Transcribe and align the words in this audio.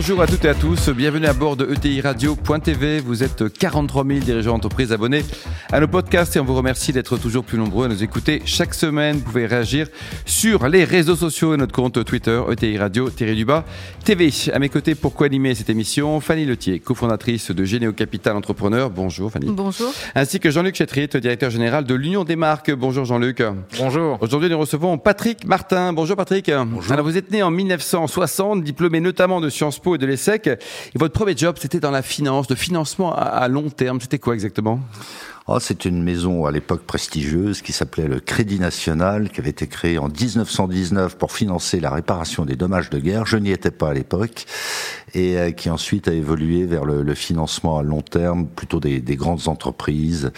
Bonjour 0.00 0.22
à 0.22 0.26
toutes 0.26 0.46
et 0.46 0.48
à 0.48 0.54
tous, 0.54 0.88
bienvenue 0.88 1.26
à 1.26 1.34
bord 1.34 1.56
de 1.56 1.70
ETI 1.70 2.00
Radio.tv. 2.00 3.00
Vous 3.00 3.22
êtes 3.22 3.52
43 3.52 4.06
000 4.06 4.20
dirigeants 4.20 4.54
d'entreprise 4.54 4.92
abonnés 4.92 5.22
à 5.70 5.78
nos 5.78 5.88
podcasts 5.88 6.34
et 6.36 6.40
on 6.40 6.44
vous 6.44 6.54
remercie 6.54 6.94
d'être 6.94 7.18
toujours 7.18 7.44
plus 7.44 7.58
nombreux 7.58 7.84
à 7.84 7.88
nous 7.88 8.02
écouter 8.02 8.40
chaque 8.46 8.72
semaine. 8.72 9.16
Vous 9.16 9.24
pouvez 9.24 9.44
réagir 9.44 9.88
sur 10.24 10.66
les 10.68 10.84
réseaux 10.84 11.16
sociaux 11.16 11.52
et 11.52 11.58
notre 11.58 11.74
compte 11.74 12.02
Twitter 12.02 12.40
ETI 12.50 12.78
Radio-du-bas 12.78 13.66
TV. 14.02 14.30
À 14.54 14.58
mes 14.58 14.70
côtés, 14.70 14.94
pour 14.94 15.12
co-animer 15.12 15.54
cette 15.54 15.68
émission, 15.68 16.18
Fanny 16.20 16.46
Letier, 16.46 16.80
cofondatrice 16.80 17.50
de 17.50 17.64
Généo 17.64 17.92
Capital 17.92 18.34
Entrepreneur. 18.36 18.88
Bonjour 18.88 19.30
Fanny. 19.30 19.48
Bonjour. 19.50 19.92
Ainsi 20.14 20.40
que 20.40 20.50
Jean-Luc 20.50 20.76
Chetrit, 20.76 21.08
directeur 21.08 21.50
général 21.50 21.84
de 21.84 21.94
l'Union 21.94 22.24
des 22.24 22.36
marques. 22.36 22.72
Bonjour 22.72 23.04
Jean-Luc. 23.04 23.42
Bonjour. 23.76 24.16
Aujourd'hui, 24.22 24.48
nous 24.48 24.58
recevons 24.58 24.96
Patrick 24.96 25.44
Martin. 25.44 25.92
Bonjour 25.92 26.16
Patrick. 26.16 26.50
Bonjour. 26.50 26.90
Alors 26.90 27.04
vous 27.04 27.18
êtes 27.18 27.30
né 27.30 27.42
en 27.42 27.50
1960, 27.50 28.64
diplômé 28.64 29.00
notamment 29.00 29.42
de 29.42 29.50
Sciences 29.50 29.78
Po 29.78 29.89
et 29.94 29.98
de 29.98 30.06
l'ESSEC. 30.06 30.46
Et 30.46 30.58
votre 30.98 31.14
premier 31.14 31.36
job, 31.36 31.56
c'était 31.58 31.80
dans 31.80 31.90
la 31.90 32.02
finance, 32.02 32.46
de 32.46 32.54
financement 32.54 33.14
à, 33.14 33.22
à 33.22 33.48
long 33.48 33.70
terme. 33.70 34.00
C'était 34.00 34.18
quoi 34.18 34.34
exactement? 34.34 34.80
Oh, 35.52 35.58
c'est 35.58 35.84
une 35.84 36.00
maison 36.00 36.46
à 36.46 36.52
l'époque 36.52 36.82
prestigieuse 36.82 37.60
qui 37.60 37.72
s'appelait 37.72 38.06
le 38.06 38.20
Crédit 38.20 38.60
National, 38.60 39.30
qui 39.30 39.40
avait 39.40 39.50
été 39.50 39.66
créée 39.66 39.98
en 39.98 40.06
1919 40.06 41.18
pour 41.18 41.32
financer 41.32 41.80
la 41.80 41.90
réparation 41.90 42.44
des 42.44 42.54
dommages 42.54 42.88
de 42.88 43.00
guerre. 43.00 43.26
Je 43.26 43.36
n'y 43.36 43.50
étais 43.50 43.72
pas 43.72 43.90
à 43.90 43.92
l'époque 43.92 44.46
et 45.14 45.38
euh, 45.38 45.50
qui 45.50 45.68
ensuite 45.70 46.06
a 46.06 46.12
évolué 46.12 46.66
vers 46.66 46.84
le, 46.84 47.14
financement 47.14 47.78
à 47.78 47.82
long 47.82 48.00
terme, 48.00 48.46
plutôt 48.46 48.78
des, 48.78 49.00
des 49.00 49.16
grandes 49.16 49.48
entreprises 49.48 50.30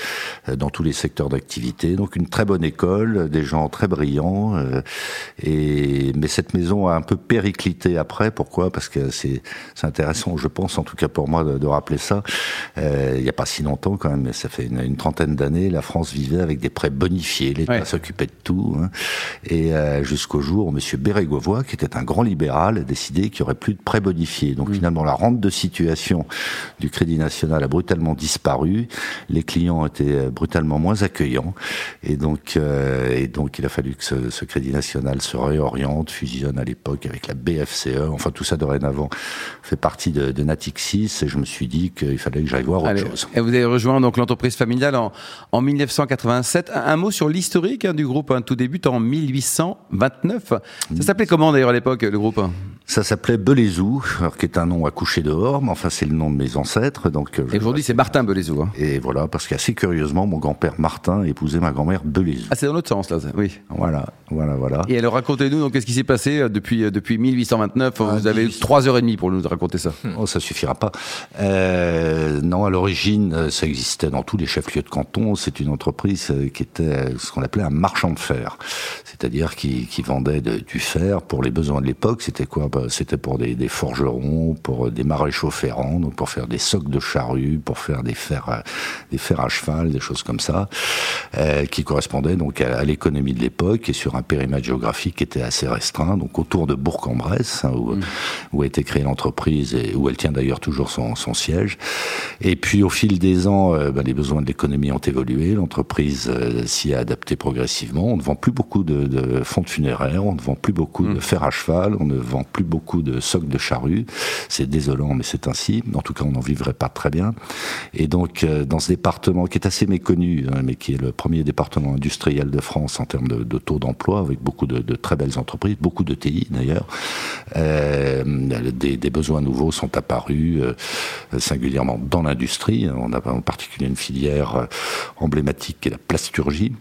euh, 0.49 0.57
dans 0.57 0.71
tous 0.71 0.83
les 0.83 0.95
secteurs 0.95 1.29
d'activité. 1.29 1.95
Donc 1.95 2.17
une 2.17 2.29
très 2.29 2.47
bonne 2.47 2.65
école, 2.65 3.29
des 3.29 3.45
gens 3.45 3.69
très 3.69 3.89
brillants. 3.89 4.57
euh, 4.57 4.81
mais 5.45 6.29
cette 6.29 6.55
maison 6.55 6.89
a 6.89 6.95
un 6.95 7.03
peu 7.03 7.17
périclité 7.17 7.99
après. 7.99 8.31
Pourquoi? 8.31 8.71
Parce 8.71 8.89
que 8.89 9.11
c'est 9.11 9.43
intéressant, 9.83 10.39
je 10.39 10.49
pense, 10.49 10.79
en 10.79 10.85
tout 10.85 10.97
cas 10.97 11.09
pour 11.09 11.29
moi, 11.29 11.45
de, 11.45 11.67
rappeler 11.67 11.99
ça. 11.99 12.23
Il 12.77 13.23
n'y 13.23 13.29
a 13.29 13.33
pas 13.33 13.47
si 13.47 13.63
longtemps 13.63 13.97
quand 13.97 14.11
même, 14.11 14.23
mais 14.23 14.33
ça 14.33 14.49
fait 14.49 14.67
une, 14.67 14.81
une 14.81 14.97
trentaine 15.03 15.35
d'années, 15.35 15.69
la 15.69 15.83
France 15.83 16.13
vivait 16.13 16.41
avec 16.41 16.61
des 16.61 16.71
prêts 16.71 16.91
bonifiés. 16.91 17.53
L'État 17.55 17.73
Ouais. 17.73 17.85
s'occupait 17.85 18.27
de 18.27 18.33
tout. 18.45 18.77
hein. 18.81 18.89
Et 19.45 19.75
euh, 19.75 20.05
jusqu'au 20.05 20.41
jour 20.41 20.69
où 20.69 20.71
M. 20.71 20.79
Bérégovoy, 21.01 21.65
qui 21.65 21.75
était 21.75 21.97
un 21.97 22.05
grand 22.05 22.23
libéral, 22.23 22.79
a 22.79 22.81
décidé 22.83 23.23
qu'il 23.31 23.41
n'y 23.43 23.47
aurait 23.47 23.57
plus 23.57 23.75
de 23.75 23.83
prêts 23.83 24.01
bonifiés. 24.01 24.55
Donc 24.55 24.71
finalement, 24.73 25.03
la 25.03 25.13
rente 25.15 25.41
de 25.41 25.51
situation 25.51 26.25
du 26.79 26.89
Crédit 26.89 27.19
National 27.19 27.65
a 27.65 27.69
brutalement 27.69 28.15
disparu. 28.15 28.87
Les 29.29 29.43
clients 29.43 29.85
étaient 29.87 30.05
euh, 30.13 30.31
brutalement 30.31 30.79
moins 30.79 31.03
accueillants. 31.03 31.53
Et 32.05 32.17
donc, 32.17 32.55
euh, 32.57 33.11
et 33.17 33.27
donc 33.27 33.59
il 33.59 33.67
a 33.67 33.69
fallu 33.69 33.95
que 33.97 34.05
ce, 34.05 34.31
ce 34.31 34.45
Crédit 34.45 34.71
National 34.71 35.21
se 35.21 35.37
réoriente, 35.37 36.11
fusionne 36.13 36.59
à 36.61 36.65
l'époque 36.65 37.07
avec 37.07 37.27
la 37.27 37.35
BFCE. 37.35 37.99
Enfin, 38.13 38.31
tout 38.31 38.45
ça 38.45 38.57
dorénavant 38.57 39.09
fait 39.63 39.77
partie 39.89 40.13
de, 40.13 40.31
de 40.31 40.43
Natixis. 40.45 41.11
Et 41.25 41.29
je 41.29 41.39
me 41.39 41.45
suis 41.45 41.67
dit 41.67 41.91
qu'il 41.91 42.19
fallait 42.19 42.43
que 42.43 42.49
j'aille 42.49 42.63
voir 42.63 42.83
autre 42.83 42.91
Allez. 42.91 43.01
chose. 43.03 43.27
Et 43.35 43.41
vous 43.41 43.49
avez 43.49 43.65
rejoint 43.65 44.01
donc 44.01 44.17
l'entreprise 44.17 44.55
familiale 44.55 44.82
en, 44.97 45.13
en 45.53 45.61
1987. 45.61 46.71
Un, 46.75 46.81
un 46.93 46.97
mot 46.97 47.11
sur 47.11 47.29
l'historique 47.29 47.85
hein, 47.85 47.95
du 47.95 48.07
groupe. 48.07 48.31
hein. 48.31 48.43
Tout 48.43 48.57
débute 48.57 48.87
en 48.87 49.01
1829. 49.01 50.53
Ça 50.97 51.03
s'appelait 51.03 51.27
comment 51.27 51.53
d'ailleurs 51.53 51.71
à 51.71 51.73
l'époque 51.73 52.03
le 52.03 52.19
groupe? 52.19 52.41
Ça 52.85 53.03
s'appelait 53.05 53.39
alors 54.19 54.37
qui 54.37 54.45
est 54.47 54.59
un 54.59 54.67
nom 54.67 54.85
à 54.87 54.91
coucher 54.91 55.23
dehors, 55.23 55.63
mais 55.63 55.71
enfin 55.71 55.89
c'est 55.89 56.05
le 56.05 56.15
nom 56.15 56.31
de 56.31 56.37
mes 56.37 56.57
ancêtres. 56.57 57.09
Donc 57.11 57.39
euh, 57.39 57.47
Et 57.53 57.59
aujourd'hui 57.59 57.83
c'est 57.83 57.95
Martin 57.95 58.25
Belezou. 58.25 58.61
Hein. 58.63 58.71
et 58.77 58.99
voilà, 58.99 59.29
parce 59.29 59.47
qu'assez 59.47 59.73
curieusement, 59.75 60.27
mon 60.27 60.39
grand-père 60.39 60.75
Martin 60.79 61.23
épousait 61.23 61.61
ma 61.61 61.71
grand-mère 61.71 62.03
Belezoux. 62.05 62.49
Ah 62.51 62.55
c'est 62.57 62.67
dans 62.67 62.73
l'autre 62.73 62.89
sens 62.89 63.09
là. 63.11 63.19
Oui. 63.37 63.61
Voilà, 63.71 64.07
voilà, 64.31 64.55
voilà. 64.57 64.83
Et 64.89 64.99
alors 64.99 65.15
racontez-nous 65.15 65.61
donc 65.61 65.73
qu'est-ce 65.73 65.87
qui 65.87 65.93
s'est 65.95 66.03
passé 66.05 66.41
euh, 66.41 66.49
depuis 66.49 66.83
euh, 66.85 66.91
depuis 66.91 67.19
1829. 67.19 67.95
Ah, 68.01 68.05
vous 68.19 68.27
avez 68.27 68.43
eu 68.43 68.47
1800. 68.47 68.61
trois 68.61 68.89
heures 68.89 68.99
et 68.99 69.01
demie 69.01 69.17
pour 69.17 69.31
nous 69.31 69.41
raconter 69.47 69.79
ça. 69.79 69.93
Oh, 70.19 70.27
ça 70.27 70.41
suffira 70.41 70.75
pas. 70.75 70.91
Euh, 71.41 72.41
non, 72.43 72.65
à 72.65 72.71
l'origine, 72.71 73.33
euh, 73.33 73.51
ça 73.51 73.67
existait 73.67 74.11
dans 74.11 74.23
tous 74.23 74.37
les 74.37 74.47
de 74.81 74.89
canton. 74.89 75.35
C'est 75.35 75.61
une 75.61 75.69
entreprise 75.69 76.29
euh, 76.31 76.49
qui 76.49 76.63
était 76.63 76.83
euh, 76.85 77.19
ce 77.19 77.31
qu'on 77.33 77.43
appelait 77.43 77.65
un 77.65 77.71
marchand 77.71 78.11
de 78.13 78.19
fer, 78.19 78.57
c'est-à-dire 79.05 79.55
qui, 79.57 79.87
qui 79.87 80.01
vendait 80.01 80.41
de- 80.41 80.59
du 80.61 80.79
fer 80.79 81.21
pour 81.21 81.43
les 81.43 81.51
besoins 81.51 81.81
de 81.83 81.87
l'époque. 81.87 82.23
C'était 82.23 82.47
quoi? 82.47 82.69
Bah, 82.73 82.85
C'était 82.89 83.17
pour 83.19 83.37
des, 83.37 83.55
des 83.55 83.69
forgerons, 83.69 84.55
pour 84.63 84.87
euh, 84.87 84.91
des 84.91 85.05
maréchaux 85.05 85.51
ferrants, 85.51 86.01
donc 86.01 86.15
pour 86.15 86.31
faire 86.31 86.47
des 86.47 86.59
socs 86.59 86.89
de 86.89 87.01
charrue, 87.01 87.61
pour 87.63 87.79
faire 87.79 88.03
des 88.03 88.15
fers, 88.15 88.49
à- 88.49 88.63
des 89.11 89.19
fers 89.19 89.41
à 89.41 89.49
cheval, 89.49 89.91
des 89.91 90.01
choses 90.01 90.23
comme 90.23 90.41
ça, 90.41 90.69
euh, 91.37 91.67
qui 91.67 91.85
correspondaient 91.85 92.37
donc 92.37 92.61
à, 92.61 92.79
à 92.79 92.85
l'économie 92.85 93.35
de 93.35 93.41
l'époque 93.41 93.89
et 93.89 93.93
sur 93.93 94.15
un 94.15 94.23
périmètre 94.23 94.65
géographique 94.65 95.17
qui 95.17 95.25
était 95.25 95.43
assez 95.43 95.67
restreint, 95.67 96.17
donc 96.17 96.39
autour 96.39 96.67
de 96.69 96.75
Bourg-en-Bresse, 96.75 97.65
hein, 97.65 97.73
où, 97.75 97.97
où 98.53 98.63
a 98.63 98.67
été 98.67 98.85
créée 98.85 99.03
l'entreprise 99.03 99.75
et 99.75 99.95
où 99.97 100.09
elle 100.09 100.17
tient 100.17 100.31
d'ailleurs 100.33 100.61
toujours 100.61 100.91
son, 100.91 101.17
son 101.17 101.35
siège. 101.35 101.79
Et 102.41 102.55
puis 102.55 102.83
au 102.85 102.91
fil 102.91 103.19
des 103.19 103.47
ans, 103.49 103.75
euh, 103.75 103.91
ben, 103.91 104.03
les 104.03 104.15
besoins 104.15 104.41
de 104.43 104.47
l'économie 104.47 104.62
ont 104.65 104.99
évolué, 104.99 105.55
l'entreprise 105.55 106.29
euh, 106.29 106.65
s'y 106.67 106.95
a 106.95 107.01
adapté 107.01 107.37
progressivement. 107.37 108.07
On 108.07 108.17
ne 108.17 108.23
vend 108.23 108.35
plus 108.35 108.53
beaucoup 108.53 108.85
de, 108.85 109.07
de 109.07 109.43
fonds 109.43 109.65
funéraires, 109.65 110.25
on 110.25 110.35
ne 110.35 110.41
vend 110.41 110.55
plus 110.55 110.73
beaucoup 110.73 111.07
de 111.07 111.21
fer 111.21 111.43
à 111.43 111.51
cheval, 111.51 111.97
on 112.01 112.07
ne 112.07 112.17
vend 112.17 112.45
plus 112.45 112.65
beaucoup 112.65 113.03
de 113.03 113.21
socs 113.21 113.49
de 113.49 113.59
charrue. 113.59 114.07
C'est 114.49 114.69
désolant, 114.69 115.15
mais 115.15 115.23
c'est 115.23 115.49
ainsi. 115.49 115.83
En 115.95 116.03
tout 116.03 116.15
cas, 116.15 116.25
on 116.25 116.33
n'en 116.33 116.41
vivrait 116.41 116.73
pas 116.73 116.89
très 116.89 117.11
bien. 117.11 117.35
Et 117.95 118.07
donc, 118.07 118.45
euh, 118.45 118.65
dans 118.65 118.79
ce 118.79 118.89
département 118.89 119.47
qui 119.47 119.59
est 119.59 119.67
assez 119.67 119.87
méconnu, 119.87 120.47
hein, 120.53 120.61
mais 120.63 120.75
qui 120.75 120.95
est 120.95 121.01
le 121.01 121.13
premier 121.13 121.45
département 121.45 121.95
industriel 121.95 122.51
de 122.51 122.61
France 122.61 123.01
en 123.01 123.05
termes 123.05 123.29
de, 123.29 123.45
de 123.45 123.59
taux 123.59 123.79
d'emploi, 123.79 124.21
avec 124.21 124.41
beaucoup 124.41 124.67
de, 124.67 124.79
de 124.79 124.95
très 124.95 125.17
belles 125.17 125.39
entreprises, 125.39 125.77
beaucoup 125.81 126.05
de 126.05 126.15
TI 126.15 126.47
d'ailleurs, 126.51 126.87
euh, 127.57 128.25
des, 128.73 128.97
des 128.97 129.11
besoins 129.11 129.41
nouveaux 129.41 129.73
sont 129.73 129.97
apparus, 129.97 130.61
euh, 130.63 130.75
singulièrement 131.39 131.99
dans 131.99 132.23
l'industrie. 132.23 132.89
On 132.95 133.13
a 133.13 133.29
en 133.29 133.41
particulier 133.41 133.87
une 133.87 133.97
filière 133.97 134.52
euh, 134.57 134.67
emblématique 135.19 135.79
qui 135.81 135.89
est 135.89 135.93
la 135.93 135.99
plasturgie, 135.99 136.73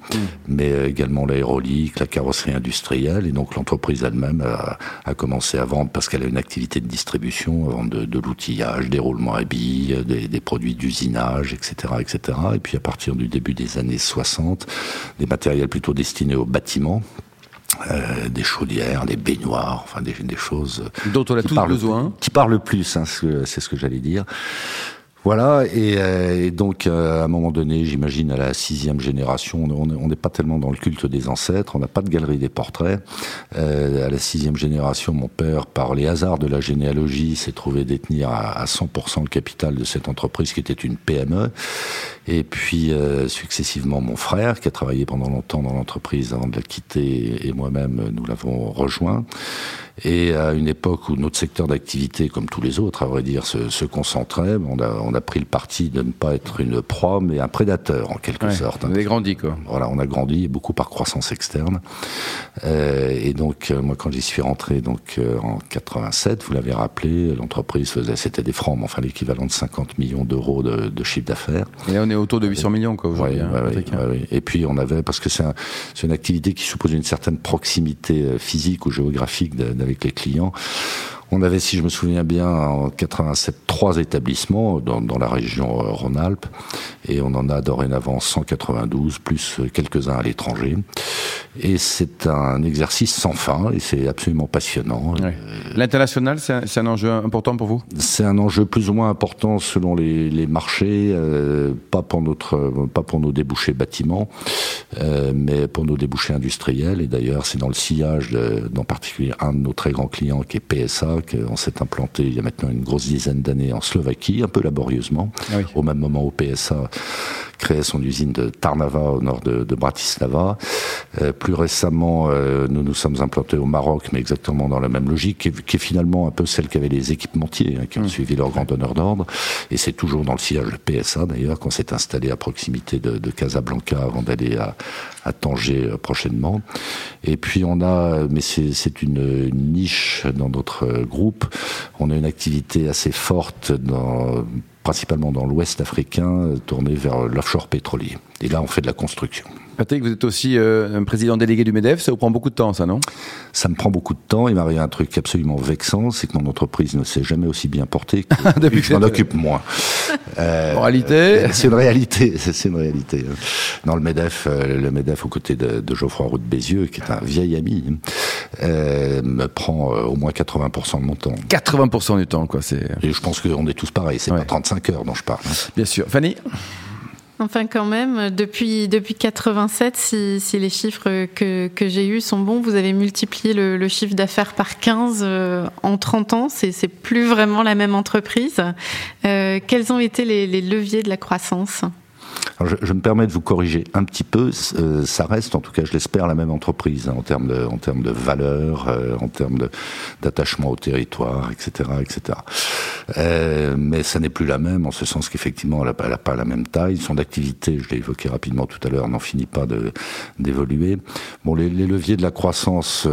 mais 0.48 0.72
euh, 0.72 0.88
également 0.88 1.26
l'aérolique, 1.26 2.00
la 2.00 2.08
carrosserie 2.08 2.54
industrielle. 2.54 3.26
Et 3.28 3.32
donc 3.32 3.56
l'entreprise 3.56 4.04
elle-même 4.04 4.42
a, 4.42 4.78
a 5.06 5.14
commencé 5.14 5.58
à 5.58 5.66
vendre, 5.66 5.90
parce 5.92 6.10
qu'elle 6.10 6.24
a 6.24 6.28
une 6.28 6.38
activité 6.38 6.80
de 6.80 6.88
distribution, 6.88 7.70
à 7.70 7.74
vendre 7.74 7.90
de, 7.90 8.06
de 8.06 8.20
l'outillage, 8.20 8.90
des 8.90 9.00
roulements 9.00 9.36
à 9.36 9.44
billes, 9.44 9.96
euh, 10.00 10.04
des, 10.04 10.28
des 10.28 10.40
produits 10.42 10.76
d'usinage, 10.76 11.54
etc., 11.54 11.94
etc. 12.00 12.38
Et 12.56 12.60
puis 12.60 12.78
à 12.78 12.80
partir 12.80 13.16
du 13.16 13.28
début 13.28 13.54
des 13.54 13.78
années 13.78 13.98
60, 13.98 14.68
des 15.20 15.26
matériels 15.26 15.68
plutôt 15.68 15.94
destinés 15.94 16.36
au 16.36 16.46
bâtiment. 16.46 17.02
euh, 17.90 18.28
des 18.30 18.44
chaudières, 18.44 19.06
des 19.06 19.16
baignoires, 19.16 19.82
enfin 19.86 20.02
des, 20.02 20.12
des 20.12 20.36
choses 20.36 20.84
Dont 21.14 21.24
on 21.30 21.38
a 21.38 21.42
tous 21.42 21.56
parlent- 21.56 21.70
besoin. 21.70 22.14
qui 22.20 22.30
parle 22.30 22.52
le 22.52 22.60
plus, 22.60 22.98
hein, 22.98 23.06
ce 23.06 23.22
que- 23.22 23.46
c'est 23.46 23.62
ce 23.62 23.70
que 23.70 23.78
j'allais 23.78 24.00
dire. 24.00 24.26
Voilà, 25.24 25.66
et, 25.72 25.98
euh, 25.98 26.50
donc 26.50 26.88
euh, 26.88 27.22
à 27.22 27.26
un 27.26 27.28
moment 27.28 27.52
donné, 27.52 27.86
j'imagine 27.86 28.32
à 28.32 28.38
la 28.38 28.56
sixième 28.56 29.00
génération, 29.00 29.64
on 29.70 29.92
on 29.92 30.08
n'est 30.08 30.16
pas 30.16 30.30
tellement 30.30 30.58
dans 30.58 30.72
le 30.72 30.78
culte 30.78 31.06
des 31.06 31.28
ancêtres, 31.30 31.76
on 31.76 31.80
n'a 31.80 31.88
pas 31.88 32.02
de 32.02 32.10
galerie 32.10 32.40
des 32.40 32.50
portraits. 32.50 33.04
Euh, 33.56 34.08
à 34.08 34.10
la 34.10 34.18
sixième 34.18 34.56
génération, 34.56 35.14
mon 35.14 35.28
père, 35.28 35.68
par 35.68 35.94
les 35.94 36.08
hasards 36.08 36.40
de 36.40 36.48
la 36.48 36.60
généalogie, 36.60 37.36
s'est 37.36 37.52
trouvé 37.52 37.86
détenir 37.86 38.30
à, 38.30 38.60
à 38.60 38.66
100% 38.66 39.22
le 39.22 39.30
capital 39.30 39.76
de 39.76 39.84
cette 39.84 40.08
entreprise 40.08 40.54
qui 40.54 40.60
était 40.60 40.74
une 40.74 40.98
PME. 40.98 41.52
Et 42.28 42.44
puis 42.44 42.92
euh, 42.92 43.28
successivement, 43.28 44.02
mon 44.02 44.16
frère, 44.16 44.60
qui 44.60 44.68
a 44.68 44.72
travaillé 44.72 45.06
pendant 45.06 45.30
longtemps 45.30 45.62
dans 45.62 45.74
l'entreprise 45.74 46.34
avant 46.34 46.48
de 46.48 46.56
la 46.56 46.62
quitter, 46.64 47.48
et 47.48 47.54
moi-même, 47.54 48.10
nous 48.12 48.26
l'avons 48.26 48.72
rejoint. 48.72 49.24
Et 50.04 50.34
à 50.34 50.54
une 50.54 50.68
époque 50.68 51.10
où 51.10 51.16
notre 51.16 51.38
secteur 51.38 51.68
d'activité, 51.68 52.28
comme 52.28 52.48
tous 52.48 52.62
les 52.62 52.80
autres, 52.80 53.04
à 53.04 53.06
vrai 53.06 53.22
dire, 53.22 53.46
se, 53.46 53.70
se 53.70 53.86
concentrait, 53.86 54.56
on 54.68 54.80
a, 54.80 54.90
on 55.04 55.14
a 55.14 55.22
pris 55.22 55.40
le 55.40 55.46
parti 55.46 55.90
de 55.90 56.02
ne 56.02 56.12
pas 56.12 56.34
être 56.34 56.60
une 56.60 56.82
proie, 56.82 57.20
mais 57.22 57.40
un 57.40 57.48
prédateur, 57.48 58.10
en 58.12 58.16
quelque 58.16 58.48
Ouais, 58.48 58.56
sorte. 58.56 58.84
Vous 58.86 58.92
avez 58.92 59.04
grandi 59.04 59.36
quoi. 59.36 59.56
Voilà, 59.68 59.88
on 59.90 60.00
a 60.00 60.06
grandi 60.08 60.48
beaucoup 60.48 60.74
par 60.74 60.90
croissance 60.90 61.32
externe. 61.32 61.82
Euh, 62.66 63.10
et 63.12 63.34
donc, 63.34 63.70
euh, 63.72 63.82
moi, 63.82 63.96
quand 63.96 64.12
j'y 64.12 64.22
suis 64.22 64.42
rentré, 64.42 64.82
donc 64.82 65.16
euh, 65.20 65.38
en 65.40 65.60
87, 65.70 66.44
vous 66.44 66.54
l'avez 66.54 66.72
rappelé, 66.74 67.36
l'entreprise 67.36 67.90
faisait, 67.92 68.16
c'était 68.16 68.44
des 68.44 68.52
francs, 68.52 68.78
mais 68.78 68.86
enfin 68.86 69.02
l'équivalent 69.02 69.46
de 69.46 69.52
50 69.52 69.98
millions 69.98 70.26
d'euros 70.26 70.64
de, 70.64 70.88
de 70.90 71.04
chiffre 71.04 71.28
d'affaires. 71.28 71.66
Et 71.88 71.94
là 71.94 72.02
on 72.06 72.10
est 72.10 72.16
autour 72.16 72.40
de 72.40 72.48
800 72.48 72.70
millions 72.72 72.96
quoi 72.96 73.10
aujourd'hui. 73.12 73.38
Ouais, 73.38 73.42
hein, 73.42 73.66
ouais, 73.76 73.86
hein. 73.94 74.26
Et 74.32 74.42
puis 74.42 74.66
on 74.66 74.78
avait, 74.78 75.04
parce 75.04 75.20
que 75.20 75.30
c'est 75.30 75.44
un- 75.44 75.54
une 76.04 76.12
activité 76.12 76.54
qui 76.54 76.64
suppose 76.64 76.92
une 76.94 77.04
certaine 77.04 77.38
proximité 77.38 78.24
euh, 78.24 78.38
physique 78.40 78.86
ou 78.88 78.92
géographique 78.92 79.56
de- 79.56 79.72
d'avec 79.92 80.04
les 80.04 80.12
clients, 80.12 80.54
On 81.34 81.42
avait, 81.44 81.60
si 81.60 81.78
je 81.78 81.82
me 81.82 81.88
souviens 81.88 82.26
bien, 82.26 82.50
en 82.50 82.90
87, 82.90 83.56
trois 83.66 83.98
établissements 83.98 84.80
dans, 84.80 85.00
dans 85.00 85.18
la 85.18 85.30
région 85.30 85.80
euh, 85.80 85.92
Rhône-Alpes, 85.92 86.46
et 87.08 87.22
on 87.22 87.34
en 87.36 87.48
a 87.48 87.62
dorénavant 87.62 88.20
192, 88.20 89.20
plus 89.20 89.62
quelques-uns 89.74 90.18
à 90.18 90.24
l'étranger. 90.24 90.76
Et 91.60 91.78
c'est 91.78 92.28
un 92.28 92.64
exercice 92.64 93.14
sans 93.14 93.32
fin, 93.32 93.72
et 93.72 93.80
c'est 93.80 94.10
absolument 94.10 94.48
passionnant. 94.48 95.16
Ouais. 95.22 95.34
L'international, 95.76 96.40
c'est 96.40 96.54
un, 96.54 96.86
un, 96.86 96.88
enjeu 96.88 97.12
important 97.12 97.56
pour 97.56 97.68
vous? 97.68 97.84
C'est 97.98 98.26
un 98.26 98.38
enjeu 98.38 98.66
plus 98.66 98.90
ou 98.90 98.94
moins 98.94 99.10
important 99.10 99.58
selon 99.60 99.96
les, 99.96 100.30
les 100.30 100.48
marchés, 100.48 101.14
euh, 101.14 101.74
pas 101.92 102.02
pour 102.02 102.22
notre, 102.22 102.88
pas 102.94 103.04
pour 103.04 103.22
nos 103.22 103.32
débouchés 103.32 103.74
bâtiments, 103.74 104.28
euh, 105.00 105.32
mais 105.34 105.70
pour 105.70 105.86
nos 105.86 105.96
débouchés 105.96 106.34
industriels. 106.34 107.00
Et 107.00 107.08
d'ailleurs, 107.08 107.46
c'est 107.46 107.58
dans 107.58 107.70
le 107.70 107.74
sillage, 107.74 108.32
d'en 108.70 108.84
particulier 108.84 109.32
un 109.40 109.54
de 109.54 109.60
nos 109.60 109.74
très 109.74 109.92
grands 109.92 110.08
clients 110.08 110.42
qui 110.42 110.58
est 110.58 110.60
PSA, 110.60 111.21
qu'on 111.22 111.56
s'est 111.56 111.82
implanté 111.82 112.24
il 112.24 112.34
y 112.34 112.40
a 112.40 112.42
maintenant 112.42 112.70
une 112.70 112.84
grosse 112.84 113.08
dizaine 113.08 113.42
d'années 113.42 113.74
en 113.74 113.82
Slovaquie, 113.82 114.42
un 114.44 114.48
peu 114.48 114.62
laborieusement, 114.62 115.32
ah 115.52 115.58
oui. 115.58 115.64
au 115.76 115.84
même 115.84 115.98
moment 115.98 116.26
où 116.26 116.32
PSA 116.32 116.90
créait 117.62 117.84
son 117.84 118.02
usine 118.02 118.32
de 118.32 118.50
Tarnava 118.50 119.00
au 119.00 119.22
nord 119.22 119.40
de, 119.42 119.64
de 119.64 119.76
Bratislava. 119.76 120.58
Euh, 121.22 121.32
plus 121.32 121.54
récemment, 121.54 122.30
euh, 122.30 122.68
nous 122.68 122.84
nous 122.84 122.94
sommes 122.94 123.22
implantés 123.22 123.58
au 123.58 123.66
Maroc, 123.66 124.10
mais 124.12 124.20
exactement 124.20 124.68
dans 124.68 124.80
la 124.80 124.90
même 124.90 125.10
logique, 125.10 125.38
qui 125.38 125.48
est, 125.50 125.62
qui 125.66 125.76
est 125.76 125.80
finalement 125.80 126.28
un 126.28 126.32
peu 126.32 126.46
celle 126.46 126.68
qu'avaient 126.68 126.90
les 126.90 127.12
équipementiers, 127.12 127.78
hein, 127.80 127.86
qui 127.90 128.00
ont 128.00 128.04
mmh. 128.04 128.10
suivi 128.10 128.36
leur 128.36 128.50
grand 128.50 128.66
donneur 128.66 128.94
d'ordre. 128.94 129.28
Et 129.70 129.78
c'est 129.78 129.94
toujours 129.94 130.24
dans 130.24 130.34
le 130.34 130.40
sillage 130.40 130.72
de 130.72 130.78
PSA 130.78 131.26
d'ailleurs 131.28 131.60
qu'on 131.60 131.70
s'est 131.70 131.94
installé 131.94 132.32
à 132.32 132.36
proximité 132.36 133.00
de, 133.00 133.18
de 133.18 133.32
Casablanca 133.32 133.98
avant 134.02 134.24
d'aller 134.24 134.58
à, 134.58 134.76
à 135.26 135.34
Tanger 135.34 135.86
euh, 135.86 135.98
prochainement. 135.98 136.62
Et 137.24 137.38
puis 137.38 137.64
on 137.64 137.82
a, 137.82 138.28
mais 138.30 138.42
c'est 138.42 139.02
une, 139.02 139.50
niche 139.54 140.26
dans 140.34 140.50
notre 140.50 141.04
groupe, 141.04 141.46
on 142.00 142.10
a 142.10 142.16
une 142.16 142.26
activité 142.26 142.90
assez 142.90 143.12
forte 143.12 143.72
dans 143.72 144.46
principalement 144.84 145.32
dans 145.32 145.46
l'ouest 145.46 145.80
africain, 145.80 146.56
tourné 146.66 146.96
vers 146.96 147.28
l'offshore 147.28 147.68
pétrolier. 147.68 148.18
Et 148.42 148.48
là, 148.48 148.62
on 148.62 148.68
fait 148.68 148.82
de 148.82 148.88
la 148.88 148.94
construction. 148.94 149.46
Patrick, 149.78 150.04
vous 150.04 150.12
êtes 150.12 150.24
aussi 150.24 150.58
euh, 150.58 150.98
un 150.98 151.04
président 151.04 151.38
délégué 151.38 151.64
du 151.64 151.72
MEDEF, 151.72 152.02
ça 152.02 152.12
vous 152.12 152.18
prend 152.18 152.32
beaucoup 152.32 152.50
de 152.50 152.56
temps, 152.56 152.74
ça, 152.74 152.86
non? 152.86 153.00
Ça 153.54 153.70
me 153.70 153.76
prend 153.76 153.90
beaucoup 153.90 154.14
de 154.14 154.20
temps. 154.28 154.48
Il 154.48 154.56
m'arrive 154.56 154.80
un 154.80 154.88
truc 154.88 155.18
absolument 155.18 155.56
vexant, 155.56 156.12
c'est 156.12 156.28
que 156.28 156.38
mon 156.38 156.48
entreprise 156.48 156.96
ne 156.96 157.04
s'est 157.04 157.24
jamais 157.24 157.48
aussi 157.48 157.68
bien 157.68 157.86
portée 157.86 158.24
que 158.24 158.60
depuis 158.60 158.82
que 158.82 158.88
je 158.88 158.94
m'en 158.94 159.02
occupe 159.02 159.34
moins. 159.34 159.62
Euh, 160.42 160.80
réalité 160.80 161.48
C'est 161.52 161.68
une 161.68 161.74
réalité, 161.74 162.34
c'est 162.38 162.68
une 162.68 162.76
réalité. 162.76 163.26
Dans 163.86 163.96
le 163.96 164.02
MEDEF, 164.02 164.48
euh, 164.48 164.78
le 164.78 164.92
MEDEF 164.92 165.26
aux 165.26 165.30
côtés 165.30 165.56
de, 165.56 165.80
de 165.80 165.96
Geoffroy 165.96 166.28
Roux 166.28 166.38
de 166.38 166.44
Bézieux, 166.44 166.88
qui 166.88 167.02
est 167.02 167.12
un 167.12 167.20
vieil 167.22 167.56
ami, 167.56 167.84
euh, 168.64 169.22
me 169.24 169.48
prend 169.48 169.94
euh, 169.94 170.04
au 170.04 170.16
moins 170.16 170.32
80% 170.32 171.02
de 171.02 171.06
mon 171.06 171.16
temps. 171.16 171.36
80% 171.50 172.18
du 172.18 172.28
temps, 172.28 172.48
quoi. 172.48 172.62
C'est. 172.62 172.86
Et 173.02 173.14
je 173.14 173.22
pense 173.22 173.40
qu'on 173.40 173.68
est 173.68 173.74
tous 173.74 173.92
pareils. 173.92 174.20
C'est 174.20 174.32
ouais. 174.32 174.40
pas 174.40 174.46
35 174.46 174.90
heures 174.90 175.06
dont 175.06 175.16
je 175.16 175.24
parle. 175.24 175.42
Hein. 175.46 175.54
Bien 175.76 175.86
sûr. 175.86 176.06
Fanny? 176.08 176.36
Enfin, 177.42 177.66
quand 177.66 177.86
même, 177.86 178.30
depuis, 178.30 178.88
depuis 178.88 179.16
87, 179.16 179.98
si, 179.98 180.40
si 180.40 180.60
les 180.60 180.70
chiffres 180.70 181.26
que, 181.34 181.70
que 181.74 181.88
j'ai 181.88 182.08
eus 182.08 182.22
sont 182.22 182.38
bons, 182.38 182.62
vous 182.62 182.76
avez 182.76 182.94
multiplié 182.94 183.56
le, 183.56 183.88
chiffre 183.88 184.14
d'affaires 184.14 184.54
par 184.54 184.80
15 184.80 185.22
euh, 185.24 185.68
en 185.82 185.98
30 185.98 186.34
ans. 186.34 186.50
C'est 186.50 186.88
plus 186.88 187.26
vraiment 187.26 187.64
la 187.64 187.74
même 187.74 187.96
entreprise. 187.96 188.64
Euh, 189.26 189.60
quels 189.66 189.92
ont 189.92 189.98
été 189.98 190.24
les 190.24 190.62
leviers 190.62 191.02
de 191.02 191.10
la 191.10 191.18
croissance? 191.18 191.82
Je, 192.64 192.94
me 192.94 193.02
permets 193.02 193.28
de 193.28 193.32
vous 193.32 193.42
corriger 193.42 193.84
un 193.94 194.04
petit 194.04 194.24
peu. 194.24 194.52
Euh, 194.78 195.06
ça 195.06 195.26
reste, 195.26 195.56
en 195.56 195.60
tout 195.60 195.72
cas, 195.72 195.84
je 195.86 195.94
l'espère, 195.94 196.28
la 196.28 196.36
même 196.36 196.52
entreprise 196.52 197.10
hein, 197.10 197.16
en 197.18 197.22
termes 197.22 197.48
de, 197.48 197.66
en 197.66 197.78
termes 197.78 198.04
de 198.04 198.12
valeur, 198.12 198.88
euh, 198.88 199.16
en 199.20 199.28
termes 199.28 199.58
d'attachement 200.22 200.70
au 200.70 200.76
territoire, 200.76 201.52
etc., 201.52 201.90
etc. 202.00 202.40
Euh, 203.18 203.76
mais 203.78 204.04
ça 204.04 204.20
n'est 204.20 204.30
plus 204.30 204.46
la 204.46 204.58
même 204.58 204.86
en 204.86 204.92
ce 204.92 205.06
sens 205.06 205.30
qu'effectivement, 205.30 205.82
elle 205.82 206.10
n'a 206.10 206.18
pas 206.18 206.36
la 206.36 206.46
même 206.46 206.68
taille. 206.68 206.98
Son 206.98 207.18
activité, 207.18 207.80
je 207.80 207.90
l'ai 207.90 207.98
évoqué 207.98 208.30
rapidement 208.30 208.66
tout 208.66 208.80
à 208.88 208.90
l'heure, 208.90 209.08
n'en 209.08 209.20
finit 209.20 209.46
pas 209.46 209.66
d'évoluer. 210.40 210.98
Bon, 211.46 211.56
les, 211.56 211.70
leviers 211.70 212.16
de 212.16 212.22
la 212.22 212.32
croissance, 212.32 213.08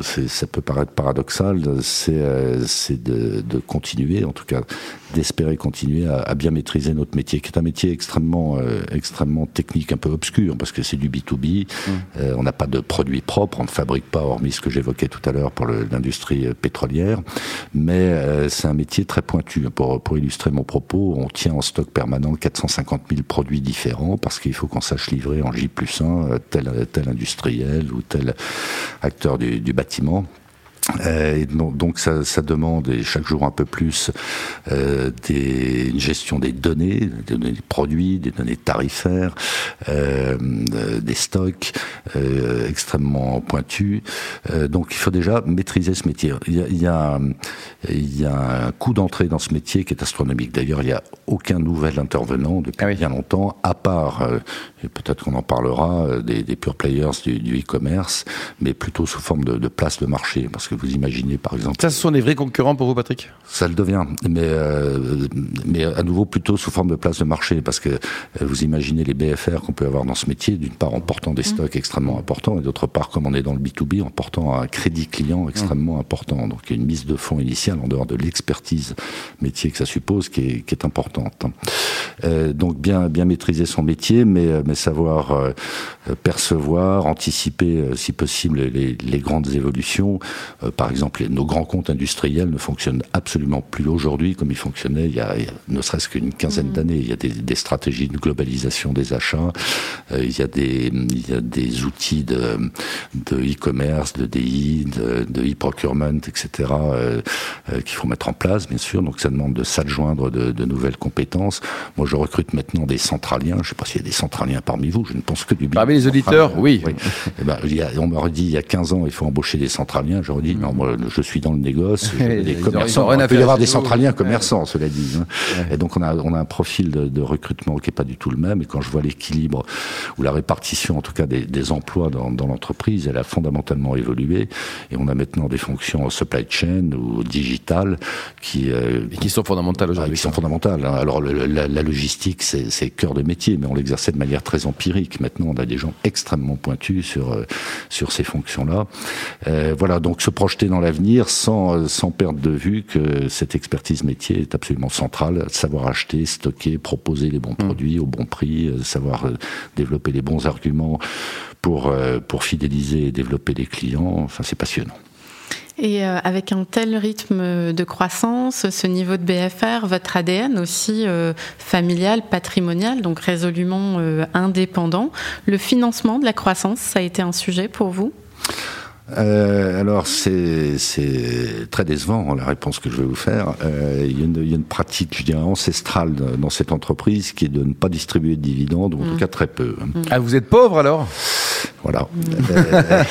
ça 0.00 0.46
peut 0.46 0.60
paraître 0.60 0.92
paradoxal, 0.92 1.62
c'est 1.82 3.02
de, 3.02 3.58
continuer, 3.66 4.24
en 4.24 4.32
tout 4.32 4.44
cas, 4.44 4.60
d'espérer 5.14 5.56
continuer 5.56 6.06
à, 6.06 6.34
bien 6.34 6.50
maîtriser 6.50 6.94
notre 6.94 7.16
métier, 7.16 7.40
qui 7.40 7.50
est 7.50 7.58
un 7.58 7.62
métier 7.62 7.90
extrêmement, 7.90 8.58
extrêmement 8.92 9.46
technique, 9.46 9.92
un 9.92 9.96
peu 9.96 10.10
obscur, 10.10 10.56
parce 10.56 10.72
que 10.72 10.82
c'est 10.82 10.96
du 10.96 11.08
B2B. 11.08 11.66
Mmh. 11.66 11.90
Euh, 12.18 12.34
on 12.36 12.42
n'a 12.42 12.52
pas 12.52 12.66
de 12.66 12.80
produits 12.80 13.20
propres, 13.20 13.60
on 13.60 13.64
ne 13.64 13.68
fabrique 13.68 14.10
pas, 14.10 14.20
hormis 14.20 14.52
ce 14.52 14.60
que 14.60 14.70
j'évoquais 14.70 15.08
tout 15.08 15.20
à 15.28 15.32
l'heure 15.32 15.52
pour 15.52 15.66
l'industrie 15.66 16.46
euh, 16.46 16.54
pétrolière. 16.54 17.20
Mais 17.74 17.92
euh, 17.92 18.48
c'est 18.48 18.68
un 18.68 18.74
métier 18.74 19.04
très 19.04 19.22
pointu. 19.22 19.62
Pour, 19.70 20.02
pour 20.02 20.18
illustrer 20.18 20.50
mon 20.50 20.64
propos, 20.64 21.14
on 21.18 21.28
tient 21.28 21.54
en 21.54 21.62
stock 21.62 21.90
permanent 21.90 22.34
450 22.34 23.02
000 23.10 23.22
produits 23.22 23.60
différents, 23.60 24.16
parce 24.16 24.38
qu'il 24.38 24.54
faut 24.54 24.66
qu'on 24.66 24.80
sache 24.80 25.10
livrer 25.10 25.42
en 25.42 25.52
J 25.52 25.68
plus 25.68 26.00
1 26.00 26.38
tel, 26.50 26.86
tel 26.92 27.08
industriel 27.08 27.92
ou 27.92 28.02
tel 28.02 28.34
acteur 29.02 29.38
du, 29.38 29.60
du 29.60 29.72
bâtiment. 29.72 30.24
Euh, 31.06 31.36
et 31.36 31.46
donc 31.46 32.00
ça, 32.00 32.24
ça, 32.24 32.42
demande 32.42 32.88
et 32.88 33.04
chaque 33.04 33.24
jour 33.24 33.44
un 33.44 33.52
peu 33.52 33.64
plus 33.64 34.10
euh, 34.72 35.12
des, 35.28 35.90
une 35.90 36.00
gestion 36.00 36.40
des 36.40 36.50
données, 36.50 37.00
des 37.00 37.36
données 37.36 37.52
des 37.52 37.62
produits, 37.68 38.18
des 38.18 38.32
données 38.32 38.56
tarifaires, 38.56 39.34
euh, 39.88 40.36
des 41.00 41.14
stocks 41.14 41.72
euh, 42.16 42.68
extrêmement 42.68 43.40
pointus. 43.40 44.02
Euh, 44.50 44.66
donc 44.66 44.88
il 44.90 44.96
faut 44.96 45.12
déjà 45.12 45.40
maîtriser 45.46 45.94
ce 45.94 46.08
métier. 46.08 46.32
Il 46.48 46.56
y 46.56 46.60
a, 46.60 46.66
il 46.66 46.82
y 46.82 46.86
a, 46.88 47.20
il 47.88 48.20
y 48.20 48.26
a 48.26 48.66
un 48.66 48.72
coût 48.72 48.92
d'entrée 48.92 49.28
dans 49.28 49.38
ce 49.38 49.54
métier 49.54 49.84
qui 49.84 49.94
est 49.94 50.02
astronomique. 50.02 50.52
D'ailleurs, 50.52 50.82
il 50.82 50.86
n'y 50.86 50.92
a 50.92 51.02
aucun 51.28 51.60
nouvel 51.60 52.00
intervenant 52.00 52.60
depuis 52.60 52.84
ah 52.84 52.86
oui. 52.86 52.96
bien 52.96 53.08
longtemps, 53.08 53.56
à 53.62 53.74
part, 53.74 54.22
euh, 54.22 54.38
et 54.82 54.88
peut-être 54.88 55.24
qu'on 55.24 55.34
en 55.34 55.42
parlera, 55.42 56.18
des, 56.22 56.42
des 56.42 56.56
pure 56.56 56.74
players 56.74 57.10
du 57.24 57.60
e-commerce, 57.60 58.24
mais 58.60 58.74
plutôt 58.74 59.06
sous 59.06 59.20
forme 59.20 59.44
de, 59.44 59.56
de 59.56 59.68
place 59.68 60.00
de 60.00 60.06
marché, 60.06 60.48
parce 60.52 60.66
que 60.66 60.71
que 60.76 60.86
vous 60.86 60.92
imaginez, 60.92 61.38
par 61.38 61.54
exemple. 61.54 61.76
Ça, 61.80 61.90
ce 61.90 62.00
sont 62.00 62.10
des 62.10 62.20
vrais 62.20 62.34
concurrents 62.34 62.74
pour 62.74 62.86
vous, 62.86 62.94
Patrick? 62.94 63.30
Ça 63.46 63.68
le 63.68 63.74
devient, 63.74 64.04
mais, 64.28 64.40
euh, 64.42 65.26
mais 65.66 65.84
à 65.84 66.02
nouveau 66.02 66.24
plutôt 66.24 66.56
sous 66.56 66.70
forme 66.70 66.88
de 66.88 66.96
place 66.96 67.18
de 67.18 67.24
marché, 67.24 67.60
parce 67.62 67.80
que 67.80 67.90
euh, 67.90 67.98
vous 68.40 68.64
imaginez 68.64 69.04
les 69.04 69.14
BFR 69.14 69.60
qu'on 69.60 69.72
peut 69.72 69.86
avoir 69.86 70.04
dans 70.04 70.14
ce 70.14 70.28
métier, 70.28 70.56
d'une 70.56 70.72
part 70.72 70.94
en 70.94 71.00
portant 71.00 71.34
des 71.34 71.42
mmh. 71.42 71.44
stocks 71.44 71.74
mmh. 71.74 71.78
extrêmement 71.78 72.18
importants, 72.18 72.58
et 72.58 72.62
d'autre 72.62 72.86
part, 72.86 73.08
comme 73.08 73.26
on 73.26 73.34
est 73.34 73.42
dans 73.42 73.54
le 73.54 73.60
B2B, 73.60 74.02
en 74.02 74.10
portant 74.10 74.54
un 74.54 74.66
crédit 74.66 75.06
client 75.06 75.48
extrêmement 75.48 75.96
mmh. 75.96 76.00
important. 76.00 76.48
Donc 76.48 76.60
il 76.66 76.76
y 76.76 76.78
a 76.78 76.80
une 76.80 76.86
mise 76.86 77.06
de 77.06 77.16
fonds 77.16 77.40
initiale 77.40 77.78
en 77.82 77.88
dehors 77.88 78.06
de 78.06 78.16
l'expertise 78.16 78.94
métier 79.40 79.70
que 79.70 79.78
ça 79.78 79.86
suppose, 79.86 80.28
qui 80.28 80.40
est, 80.40 80.60
qui 80.62 80.74
est 80.74 80.84
importante. 80.84 81.44
Euh, 82.24 82.52
donc 82.52 82.78
bien, 82.78 83.08
bien 83.08 83.24
maîtriser 83.24 83.66
son 83.66 83.82
métier, 83.82 84.24
mais, 84.24 84.46
euh, 84.46 84.62
mais 84.64 84.74
savoir 84.74 85.32
euh, 85.32 86.14
percevoir, 86.22 87.06
anticiper, 87.06 87.76
euh, 87.78 87.94
si 87.94 88.12
possible, 88.12 88.60
les, 88.60 88.96
les 88.96 89.18
grandes 89.18 89.54
évolutions, 89.54 90.18
euh, 90.64 90.70
par 90.70 90.90
exemple, 90.90 91.24
nos 91.28 91.44
grands 91.44 91.64
comptes 91.64 91.90
industriels 91.90 92.50
ne 92.50 92.58
fonctionnent 92.58 93.02
absolument 93.12 93.60
plus 93.60 93.88
aujourd'hui 93.88 94.34
comme 94.34 94.50
ils 94.50 94.56
fonctionnaient 94.56 95.06
il 95.06 95.14
y 95.14 95.20
a, 95.20 95.36
il 95.36 95.44
y 95.44 95.48
a 95.48 95.52
ne 95.68 95.82
serait-ce 95.82 96.08
qu'une 96.08 96.32
quinzaine 96.32 96.68
mmh. 96.68 96.72
d'années. 96.72 96.98
Il 96.98 97.08
y 97.08 97.12
a 97.12 97.16
des, 97.16 97.28
des, 97.28 97.54
stratégies 97.54 98.08
de 98.08 98.18
globalisation 98.18 98.92
des 98.92 99.12
achats, 99.12 99.52
euh, 100.12 100.24
il, 100.24 100.36
y 100.36 100.42
a 100.42 100.46
des, 100.46 100.90
il 100.92 101.28
y 101.28 101.34
a 101.34 101.40
des 101.40 101.84
outils 101.84 102.24
de 102.24 102.70
e-commerce, 103.32 104.12
de, 104.14 104.24
e 104.24 104.26
de, 104.26 104.26
DI, 104.26 104.84
de 104.84 105.42
e-procurement, 105.42 106.18
etc., 106.26 106.72
euh, 106.72 107.20
euh, 107.72 107.80
qu'il 107.80 107.96
faut 107.96 108.08
mettre 108.08 108.28
en 108.28 108.32
place, 108.32 108.68
bien 108.68 108.78
sûr. 108.78 109.02
Donc 109.02 109.20
ça 109.20 109.30
demande 109.30 109.54
de 109.54 109.64
s'adjoindre 109.64 110.30
de, 110.30 110.52
de, 110.52 110.64
nouvelles 110.64 110.96
compétences. 110.96 111.60
Moi, 111.96 112.06
je 112.06 112.16
recrute 112.16 112.52
maintenant 112.52 112.86
des 112.86 112.98
centraliens. 112.98 113.56
Je 113.56 113.60
ne 113.60 113.66
sais 113.66 113.74
pas 113.74 113.84
s'il 113.84 114.00
y 114.00 114.04
a 114.04 114.06
des 114.06 114.12
centraliens 114.12 114.60
parmi 114.60 114.90
vous. 114.90 115.04
Je 115.04 115.14
ne 115.14 115.20
pense 115.20 115.44
que 115.44 115.54
du 115.54 115.68
Parmi 115.68 115.94
les 115.94 116.06
auditeurs, 116.06 116.58
oui. 116.58 116.82
oui. 116.84 116.94
Eh 117.40 117.44
ben, 117.44 117.58
il 117.64 117.74
y 117.74 117.82
a, 117.82 117.90
on 117.98 118.06
m'aurait 118.06 118.30
dit 118.30 118.44
il 118.44 118.50
y 118.50 118.56
a 118.56 118.62
15 118.62 118.92
ans, 118.92 119.02
il 119.06 119.12
faut 119.12 119.26
embaucher 119.26 119.58
des 119.58 119.68
centraliens. 119.68 120.22
J'aurais 120.22 120.42
dit, 120.42 120.51
non, 120.54 120.72
moi, 120.72 120.96
je 121.08 121.22
suis 121.22 121.40
dans 121.40 121.52
le 121.52 121.58
négoce, 121.58 122.14
des 122.18 122.54
commerçants. 122.54 123.12
Il 123.12 123.26
peut 123.26 123.38
y 123.38 123.42
avoir 123.42 123.58
des 123.58 123.66
centraliens 123.66 124.12
commerçants, 124.12 124.64
cela 124.64 124.88
dit. 124.88 125.18
Hein. 125.18 125.26
Et 125.70 125.76
donc, 125.76 125.96
on 125.96 126.02
a, 126.02 126.14
on 126.16 126.34
a 126.34 126.38
un 126.38 126.44
profil 126.44 126.90
de, 126.90 127.06
de 127.06 127.20
recrutement 127.20 127.76
qui 127.76 127.90
est 127.90 127.92
pas 127.92 128.04
du 128.04 128.16
tout 128.16 128.30
le 128.30 128.36
même. 128.36 128.62
Et 128.62 128.64
quand 128.64 128.80
je 128.80 128.90
vois 128.90 129.02
l'équilibre 129.02 129.64
ou 130.18 130.22
la 130.22 130.32
répartition, 130.32 130.98
en 130.98 131.02
tout 131.02 131.12
cas, 131.12 131.26
des, 131.26 131.44
des 131.44 131.72
emplois 131.72 132.10
dans, 132.10 132.30
dans 132.30 132.46
l'entreprise, 132.46 133.06
elle 133.08 133.18
a 133.18 133.24
fondamentalement 133.24 133.96
évolué. 133.96 134.48
Et 134.90 134.96
on 134.98 135.08
a 135.08 135.14
maintenant 135.14 135.48
des 135.48 135.58
fonctions 135.58 136.08
supply 136.10 136.46
chain 136.48 136.90
ou 136.92 137.22
digital 137.22 137.98
qui, 138.40 138.70
euh, 138.70 139.06
qui 139.20 139.30
sont 139.30 139.44
fondamentales 139.44 139.90
aujourd'hui. 139.90 140.14
Qui 140.14 140.22
sont 140.22 140.32
fondamentales. 140.32 140.84
Hein. 140.84 140.94
Alors, 140.94 141.20
le, 141.20 141.46
la, 141.46 141.68
la, 141.68 141.82
logistique, 141.82 142.42
c'est 142.42 142.90
cœur 142.90 143.14
de 143.14 143.22
métier, 143.22 143.56
mais 143.56 143.66
on 143.66 143.74
l'exerçait 143.74 144.12
de 144.12 144.18
manière 144.18 144.42
très 144.42 144.66
empirique. 144.66 145.20
Maintenant, 145.20 145.46
on 145.48 145.56
a 145.56 145.66
des 145.66 145.78
gens 145.78 145.94
extrêmement 146.04 146.56
pointus 146.56 147.06
sur, 147.06 147.32
euh, 147.32 147.44
sur 147.88 148.12
ces 148.12 148.24
fonctions-là. 148.24 148.86
Euh, 149.46 149.74
voilà, 149.78 150.00
donc 150.00 150.22
se 150.22 150.30
projeter 150.42 150.66
dans 150.66 150.80
l'avenir 150.80 151.28
sans, 151.28 151.86
sans 151.86 152.10
perdre 152.10 152.40
de 152.40 152.50
vue 152.50 152.82
que 152.82 153.28
cette 153.28 153.54
expertise 153.54 154.02
métier 154.02 154.40
est 154.40 154.56
absolument 154.56 154.88
centrale. 154.88 155.44
Savoir 155.50 155.86
acheter, 155.86 156.26
stocker, 156.26 156.78
proposer 156.78 157.30
les 157.30 157.38
bons 157.38 157.52
mmh. 157.52 157.64
produits 157.64 157.98
au 158.00 158.06
bon 158.06 158.24
prix, 158.24 158.66
euh, 158.66 158.82
savoir 158.82 159.26
euh, 159.26 159.36
développer 159.76 160.10
les 160.10 160.20
bons 160.20 160.48
arguments 160.48 160.98
pour, 161.60 161.94
pour 162.26 162.42
fidéliser 162.42 163.06
et 163.06 163.12
développer 163.12 163.54
les 163.54 163.66
clients. 163.66 164.16
Enfin, 164.24 164.42
c'est 164.42 164.58
passionnant. 164.58 164.96
Et 165.78 166.04
euh, 166.04 166.18
avec 166.22 166.52
un 166.52 166.64
tel 166.64 166.96
rythme 166.96 167.72
de 167.72 167.84
croissance, 167.84 168.68
ce 168.68 168.86
niveau 168.86 169.16
de 169.16 169.22
BFR, 169.22 169.86
votre 169.86 170.16
ADN 170.16 170.58
aussi 170.58 171.06
euh, 171.06 171.32
familial, 171.58 172.22
patrimonial, 172.30 173.00
donc 173.00 173.20
résolument 173.20 173.96
euh, 173.98 174.26
indépendant, 174.34 175.10
le 175.46 175.56
financement 175.56 176.18
de 176.18 176.24
la 176.24 176.32
croissance, 176.32 176.78
ça 176.78 176.98
a 176.98 177.02
été 177.02 177.22
un 177.22 177.32
sujet 177.32 177.68
pour 177.68 177.88
vous? 177.88 178.12
Euh, 179.10 179.80
alors 179.80 180.06
c'est 180.06 180.76
très 181.70 181.84
décevant 181.84 182.34
la 182.34 182.44
réponse 182.44 182.78
que 182.78 182.88
je 182.90 182.96
vais 182.96 183.04
vous 183.04 183.14
faire. 183.14 183.54
Euh, 183.64 184.06
il, 184.08 184.18
y 184.18 184.22
a 184.22 184.24
une, 184.24 184.36
il, 184.36 184.48
y 184.48 184.52
a 184.52 184.56
une, 184.56 184.64
pratique, 184.64 185.18
je 185.18 185.24
dirais, 185.24 185.40
ancestrale 185.40 186.14
dans 186.14 186.50
cette 186.50 186.72
entreprise 186.72 187.32
qui 187.32 187.46
est 187.46 187.48
de 187.48 187.64
ne 187.64 187.74
pas 187.74 187.88
distribuer 187.88 188.36
de 188.36 188.42
dividendes, 188.42 188.94
ou 188.94 189.02
en 189.02 189.04
tout 189.04 189.14
mmh. 189.14 189.18
cas 189.18 189.26
très 189.26 189.46
peu. 189.46 189.76
Ah, 190.10 190.18
vous 190.18 190.36
êtes 190.36 190.48
pauvre 190.48 190.78
alors? 190.78 191.08
Voilà. 191.82 192.08
Euh, 192.50 193.04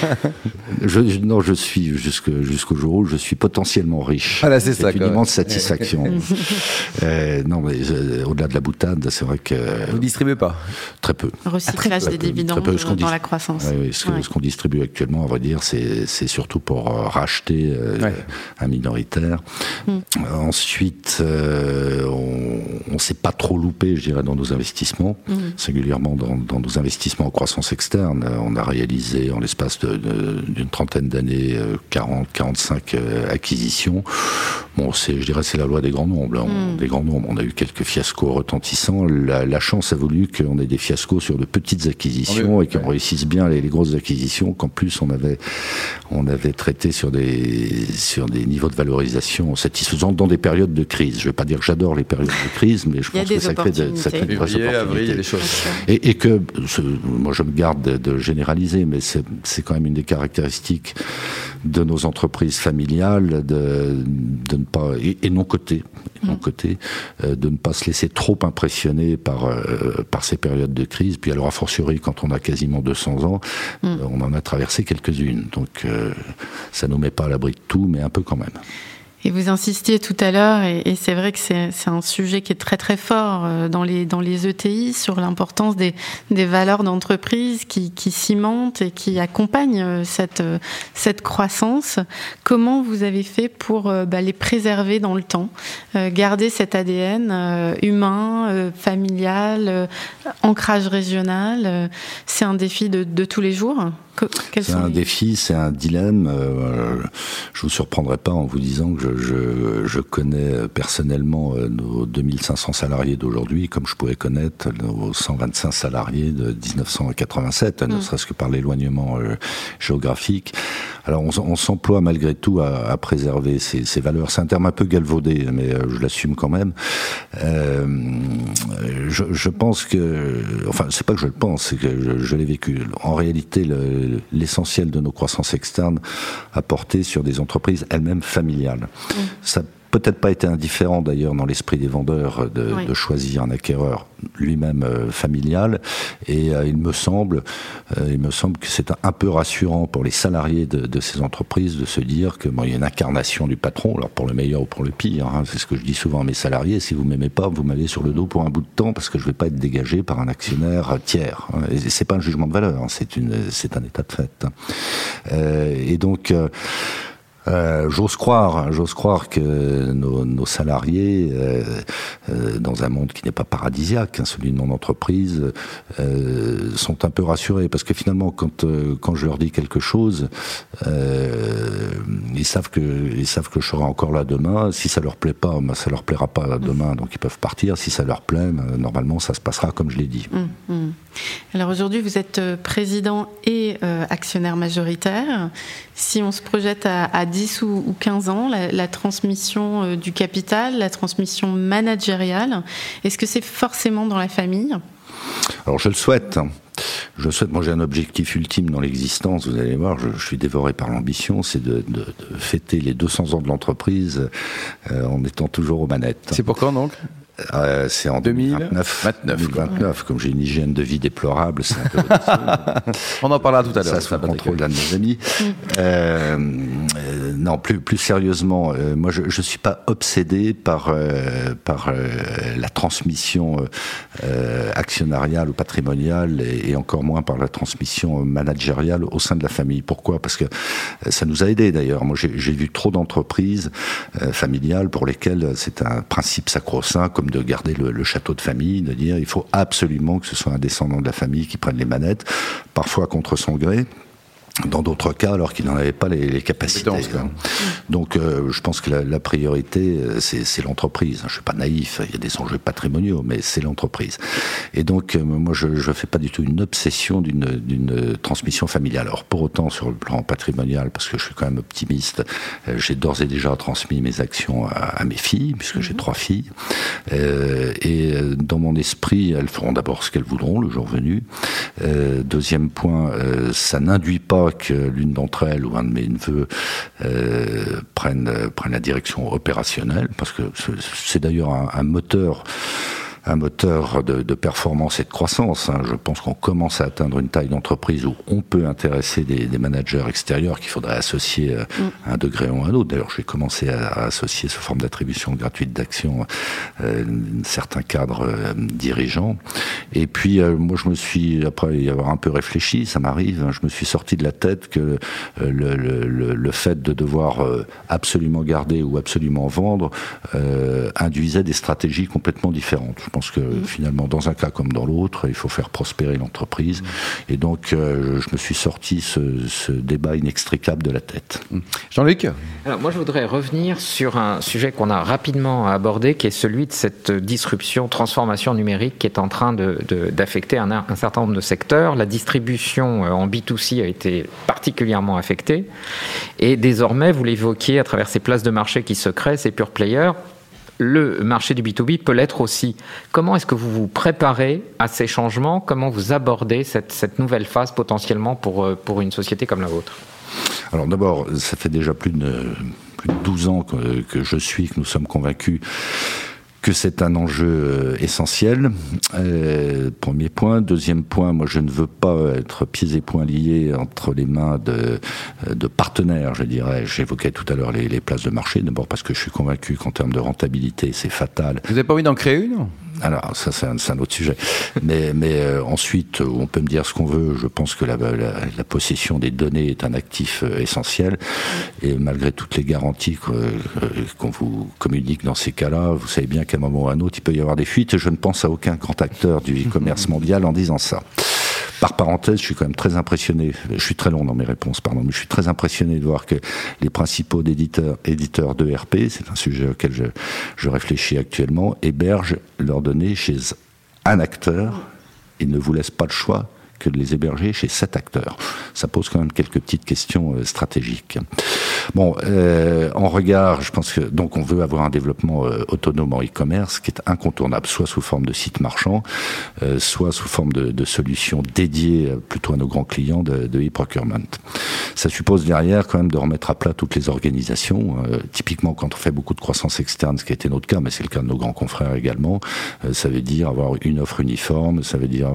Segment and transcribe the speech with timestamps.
[0.81, 4.43] je, non, je suis jusqu'au jour où je suis potentiellement riche.
[4.43, 4.91] Ah c'est ça.
[4.91, 6.05] une immense satisfaction.
[7.03, 9.55] euh, non, mais euh, au-delà de la boutade, c'est vrai que.
[9.91, 10.55] Vous distribuez pas
[11.01, 11.31] Très peu.
[11.45, 12.63] Recyclage des dividendes
[12.97, 13.65] dans la croissance.
[13.77, 17.73] oui, ce, ce qu'on distribue actuellement, à vrai dire, c'est surtout pour euh, racheter
[18.59, 19.39] un minoritaire.
[19.87, 19.99] Mm.
[20.33, 25.33] Ensuite, on ne s'est pas trop loupé, je dirais, dans nos investissements, mm.
[25.57, 28.25] singulièrement dans, dans, nos investissements en croissance externe.
[28.39, 31.57] On a réalisé en l'espace d'une trentaine d'années
[31.89, 34.03] 40, euh, 45 euh, acquisitions.
[34.77, 36.43] Bon, c'est, je dirais, c'est la loi des grands nombres.
[36.43, 36.77] On, hmm.
[36.77, 37.27] Des grands nombres.
[37.29, 39.05] On a eu quelques fiascos retentissants.
[39.05, 42.87] La, chance a voulu qu'on ait des fiascos sur de petites acquisitions ah et qu'on
[42.87, 44.53] réussisse bien les, grosses acquisitions.
[44.53, 45.37] Qu'en plus on avait,
[46.09, 50.83] on avait traité sur des, sur des niveaux de valorisation satisfaisants dans des périodes de
[50.83, 51.19] crise.
[51.19, 53.53] Je vais pas dire que j'adore les périodes de crise, mais je pense que ça
[53.53, 55.21] crée, de, ça crée des opportunités.
[55.87, 56.41] Et, et, que,
[57.03, 58.50] moi, je me garde de, de générer
[58.85, 60.95] mais c'est quand même une des caractéristiques
[61.63, 65.83] de nos entreprises familiales de, de ne pas et, non cotées,
[66.23, 66.77] non côté
[67.23, 71.17] euh, de ne pas se laisser trop impressionner par euh, par ces périodes de crise.
[71.17, 73.41] Puis alors a fortiori quand on a quasiment 200 ans,
[73.83, 73.87] mm.
[73.87, 75.47] euh, on en a traversé quelques-unes.
[75.51, 75.85] Donc
[76.71, 78.49] ça nous met pas à l'abri de tout, mais un peu quand même.
[79.23, 82.55] Et vous insistiez tout à l'heure, et, c'est vrai que c'est un sujet qui est
[82.55, 85.93] très très fort euh, dans les, dans les ETI sur l'importance des,
[86.31, 90.57] des valeurs d'entreprise qui, qui cimentent et qui accompagnent euh, cette, euh,
[90.95, 91.99] cette croissance.
[92.43, 95.49] Comment vous avez fait pour bah, les préserver dans le temps,
[95.95, 99.87] garder cet ADN humain, familial,
[100.41, 101.89] ancrage régional
[102.25, 103.91] C'est un défi de, de tous les jours
[104.61, 106.27] c'est un défi, c'est un dilemme.
[106.27, 107.01] Euh,
[107.53, 112.05] je vous surprendrai pas en vous disant que je, je, je connais personnellement euh, nos
[112.05, 118.01] 2500 salariés d'aujourd'hui, comme je pouvais connaître nos 125 salariés de 1987, ne mm.
[118.01, 119.35] serait-ce que par l'éloignement euh,
[119.79, 120.53] géographique.
[121.05, 124.29] Alors on, on s'emploie malgré tout à, à préserver ces, ces, valeurs.
[124.29, 126.73] C'est un terme un peu galvaudé, mais je l'assume quand même.
[127.43, 127.85] Euh,
[129.07, 132.35] je, je, pense que, enfin, c'est pas que je le pense, c'est que je, je
[132.35, 132.81] l'ai vécu.
[133.03, 134.00] En réalité, le,
[134.31, 135.99] l'essentiel de nos croissances externes
[136.53, 138.87] a porté sur des entreprises elles-mêmes familiales.
[138.87, 139.13] Mmh.
[139.41, 144.07] Ça peut-être pas été indifférent d'ailleurs dans l'esprit des vendeurs de, de, choisir un acquéreur
[144.37, 145.81] lui-même euh, familial.
[146.27, 147.43] Et euh, il me semble
[147.97, 151.21] euh, il me semble que c'est un peu rassurant pour les salariés de, de ces
[151.21, 154.27] entreprises de se dire que bon, il y a une incarnation du patron alors pour
[154.27, 156.33] le meilleur ou pour le pire hein, c'est ce que je dis souvent à mes
[156.33, 158.93] salariés si vous m'aimez pas vous m'avez sur le dos pour un bout de temps
[158.93, 162.15] parce que je vais pas être dégagé par un actionnaire tiers hein, et c'est pas
[162.15, 164.51] un jugement de valeur hein, c'est une c'est un état de fait hein.
[165.31, 166.33] euh, et donc
[167.47, 171.63] euh, j'ose croire, j'ose croire que nos, nos salariés, euh,
[172.29, 175.51] euh, dans un monde qui n'est pas paradisiaque, hein, celui de mon entreprise,
[176.75, 178.65] sont un peu rassurés parce que finalement, quand
[178.99, 180.29] quand je leur dis quelque chose,
[180.85, 184.71] ils savent que ils savent que je serai encore là demain.
[184.71, 187.77] Si ça leur plaît pas, ben, ça leur plaira pas demain, donc ils peuvent partir.
[187.77, 190.27] Si ça leur plaît, ben, normalement, ça se passera comme je l'ai dit.
[190.31, 190.91] Mmh, mmh.
[191.53, 193.77] Alors aujourd'hui, vous êtes président et
[194.09, 195.49] actionnaire majoritaire.
[195.93, 200.11] Si on se projette à, à 10 ou, 15 ans, la, la transmission euh, du
[200.11, 202.63] capital, la transmission managériale,
[203.03, 204.75] est-ce que c'est forcément dans la famille?
[205.65, 206.39] Alors je le souhaite.
[207.17, 210.37] Je souhaite, moi j'ai un objectif ultime dans l'existence, vous allez voir, je, je suis
[210.37, 214.29] dévoré par l'ambition, c'est de, de, de, fêter les 200 ans de l'entreprise
[214.89, 216.29] euh, en étant toujours aux manettes.
[216.31, 216.91] C'est pour quand donc?
[217.53, 219.07] Euh, c'est en 2029.
[219.25, 222.01] 2029, comme j'ai une hygiène de vie déplorable, c'est un peu
[223.21, 223.95] On en parlera tout à l'heure.
[223.95, 225.17] Ça sous le contrôle d'un de mes amis.
[225.77, 230.93] euh, euh, non, plus plus sérieusement, moi je je suis pas obsédé par
[231.63, 231.93] par
[232.57, 233.65] la transmission
[234.75, 239.49] actionnariale ou patrimoniale et, et, encore moins par la transmission managériale au sein de la
[239.49, 239.81] famille.
[239.81, 240.21] Pourquoi?
[240.21, 240.45] Parce que
[241.09, 242.03] ça nous a aidé d'ailleurs.
[242.03, 243.71] Moi j'ai vu trop d'entreprises
[244.31, 248.93] familiales pour lesquelles c'est un principe sacro-saint comme de garder le, château de famille, de
[248.93, 251.85] dire il faut absolument que ce soit un descendant de la famille qui prenne les
[251.85, 252.25] manettes,
[252.73, 253.85] parfois contre son gré.
[254.65, 256.91] Dans d'autres cas alors qu'il n'en avait pas les, capacités.
[257.89, 261.19] Donc euh, je pense que la, priorité, euh, c'est l'entreprise.
[261.19, 264.17] Je ne suis pas naïf, il y a des enjeux patrimoniaux, mais c'est l'entreprise.
[264.73, 269.07] Et donc euh, moi, je ne fais pas du tout une obsession d'une transmission familiale.
[269.07, 272.23] Alors pour autant, sur le plan patrimonial, parce que je suis quand même optimiste,
[272.75, 275.97] j'ai d'ores et déjà transmis mes actions à, mes filles, puisque j'ai mhm.
[275.97, 276.49] trois filles.
[277.11, 281.23] et dans mon esprit, elles feront d'abord ce qu'elles voudront le jour venu.
[282.23, 283.11] deuxième point,
[283.53, 286.47] ça n'induit pas que l'une d'entre elles ou un de mes neveux
[287.03, 290.43] euh, prenne, prenne la direction opérationnelle, parce que
[290.93, 292.43] c'est d'ailleurs un, moteur
[293.25, 295.69] un moteur de, de, performance et de croissance.
[295.69, 295.81] Hein.
[295.85, 299.57] Je pense qu'on commence à atteindre une taille d'entreprise où on peut intéresser des, des
[299.57, 302.09] managers extérieurs qu'il faudrait associer euh, mm.
[302.09, 302.89] à un degré ou à un autre.
[302.89, 306.25] D'ailleurs, j'ai commencé à, à, associer sous forme d'attribution gratuite d'actions
[306.81, 307.03] euh,
[307.43, 309.37] certains cadres euh, dirigeants.
[309.93, 313.43] Et puis, euh, moi, je me suis, après y avoir un peu réfléchi, ça m'arrive,
[313.43, 314.97] hein, je me suis sorti de la tête que
[315.39, 317.45] le, le, le fait de devoir
[317.89, 319.91] absolument garder ou absolument vendre
[320.95, 323.09] induisait des stratégies complètement différentes.
[323.11, 323.65] Je pense que mm.
[323.65, 326.81] finalement, dans un cas comme dans l'autre, il faut faire prospérer l'entreprise.
[327.27, 329.19] Et donc, euh, je me suis sorti ce,
[329.69, 331.43] débat inextricable de la tête.
[331.51, 331.59] Mm.
[331.89, 332.27] Jean-Luc
[332.65, 336.67] Alors, moi, je voudrais revenir sur un sujet qu'on a rapidement abordé, qui est celui
[336.67, 341.33] de cette disruption, transformation numérique qui est en train d'affecter de, un, un, certain nombre
[341.33, 341.97] de secteurs.
[341.97, 345.65] La distribution euh, en B2C a été particulièrement affectée.
[346.39, 349.71] Et désormais, vous l'évoquiez à travers ces places de marché qui se créent, ces pure
[349.71, 350.13] players,
[350.81, 352.75] le marché du B2B peut l'être aussi.
[353.11, 355.59] Comment est-ce que vous vous préparez à ces changements?
[355.59, 359.93] Comment vous abordez cette, nouvelle phase potentiellement pour, euh, pour une société comme la vôtre?
[360.73, 362.45] Alors d'abord, ça fait déjà plus de,
[362.97, 365.59] plus de 12 ans que je suis, que nous sommes convaincus
[366.61, 368.71] que c'est un enjeu euh, essentiel.
[369.15, 370.61] Euh, premier point.
[370.61, 374.59] Deuxième point, moi je ne veux pas être pieds et poings liés entre les mains
[374.59, 374.99] de,
[375.47, 376.83] euh, de partenaires, je dirais.
[376.85, 379.75] J'évoquais tout à l'heure les, les, places de marché, d'abord parce que je suis convaincu
[379.75, 381.61] qu'en termes de rentabilité, c'est fatal.
[381.65, 382.67] Vous n'avez pas envie d'en créer une?
[383.01, 384.35] Alors ça c'est un, autre sujet.
[384.81, 387.35] Mais, mais euh, ensuite, on peut me dire ce qu'on veut.
[387.39, 391.17] Je pense que la, la, possession des données est un actif euh, essentiel.
[391.81, 393.51] Et malgré toutes les garanties euh,
[394.17, 396.99] qu'on vous communique dans ces cas-là, vous savez bien qu'à un moment ou à un
[396.99, 397.93] autre, il peut y avoir des fuites.
[397.93, 401.01] Et je ne pense à aucun grand acteur du e-commerce mondial en disant ça.
[401.81, 404.81] Par parenthèse, je suis quand même très impressionné, je suis très long dans mes réponses,
[404.81, 406.35] pardon, mais je suis très impressionné de voir que
[406.79, 410.03] les principaux éditeurs, éditeurs d'ERP, c'est un sujet auquel je,
[410.57, 413.35] je réfléchis actuellement, hébergent leurs données chez
[414.05, 414.83] un acteur.
[415.39, 418.37] Et ne vous laissent pas le choix que de les héberger chez sept acteurs.
[418.73, 421.17] Ça pose quand même quelques petites questions euh, stratégiques.
[421.95, 426.13] Bon, euh, en regard, je pense que donc on veut avoir un développement euh, autonome
[426.13, 429.03] en e-commerce qui est incontournable, soit sous forme de site marchand,
[429.61, 433.59] euh, soit sous forme de, de, solutions dédiées plutôt à nos grands clients de, de
[433.61, 434.15] e-procurement.
[434.95, 437.97] Ça suppose derrière quand même de remettre à plat toutes les organisations.
[438.31, 440.89] typiquement, quand on fait beaucoup de croissance externe, ce qui a été notre cas, mais
[440.89, 442.39] c'est le cas de nos grands confrères également,
[442.91, 445.29] ça veut dire avoir une offre uniforme, ça veut dire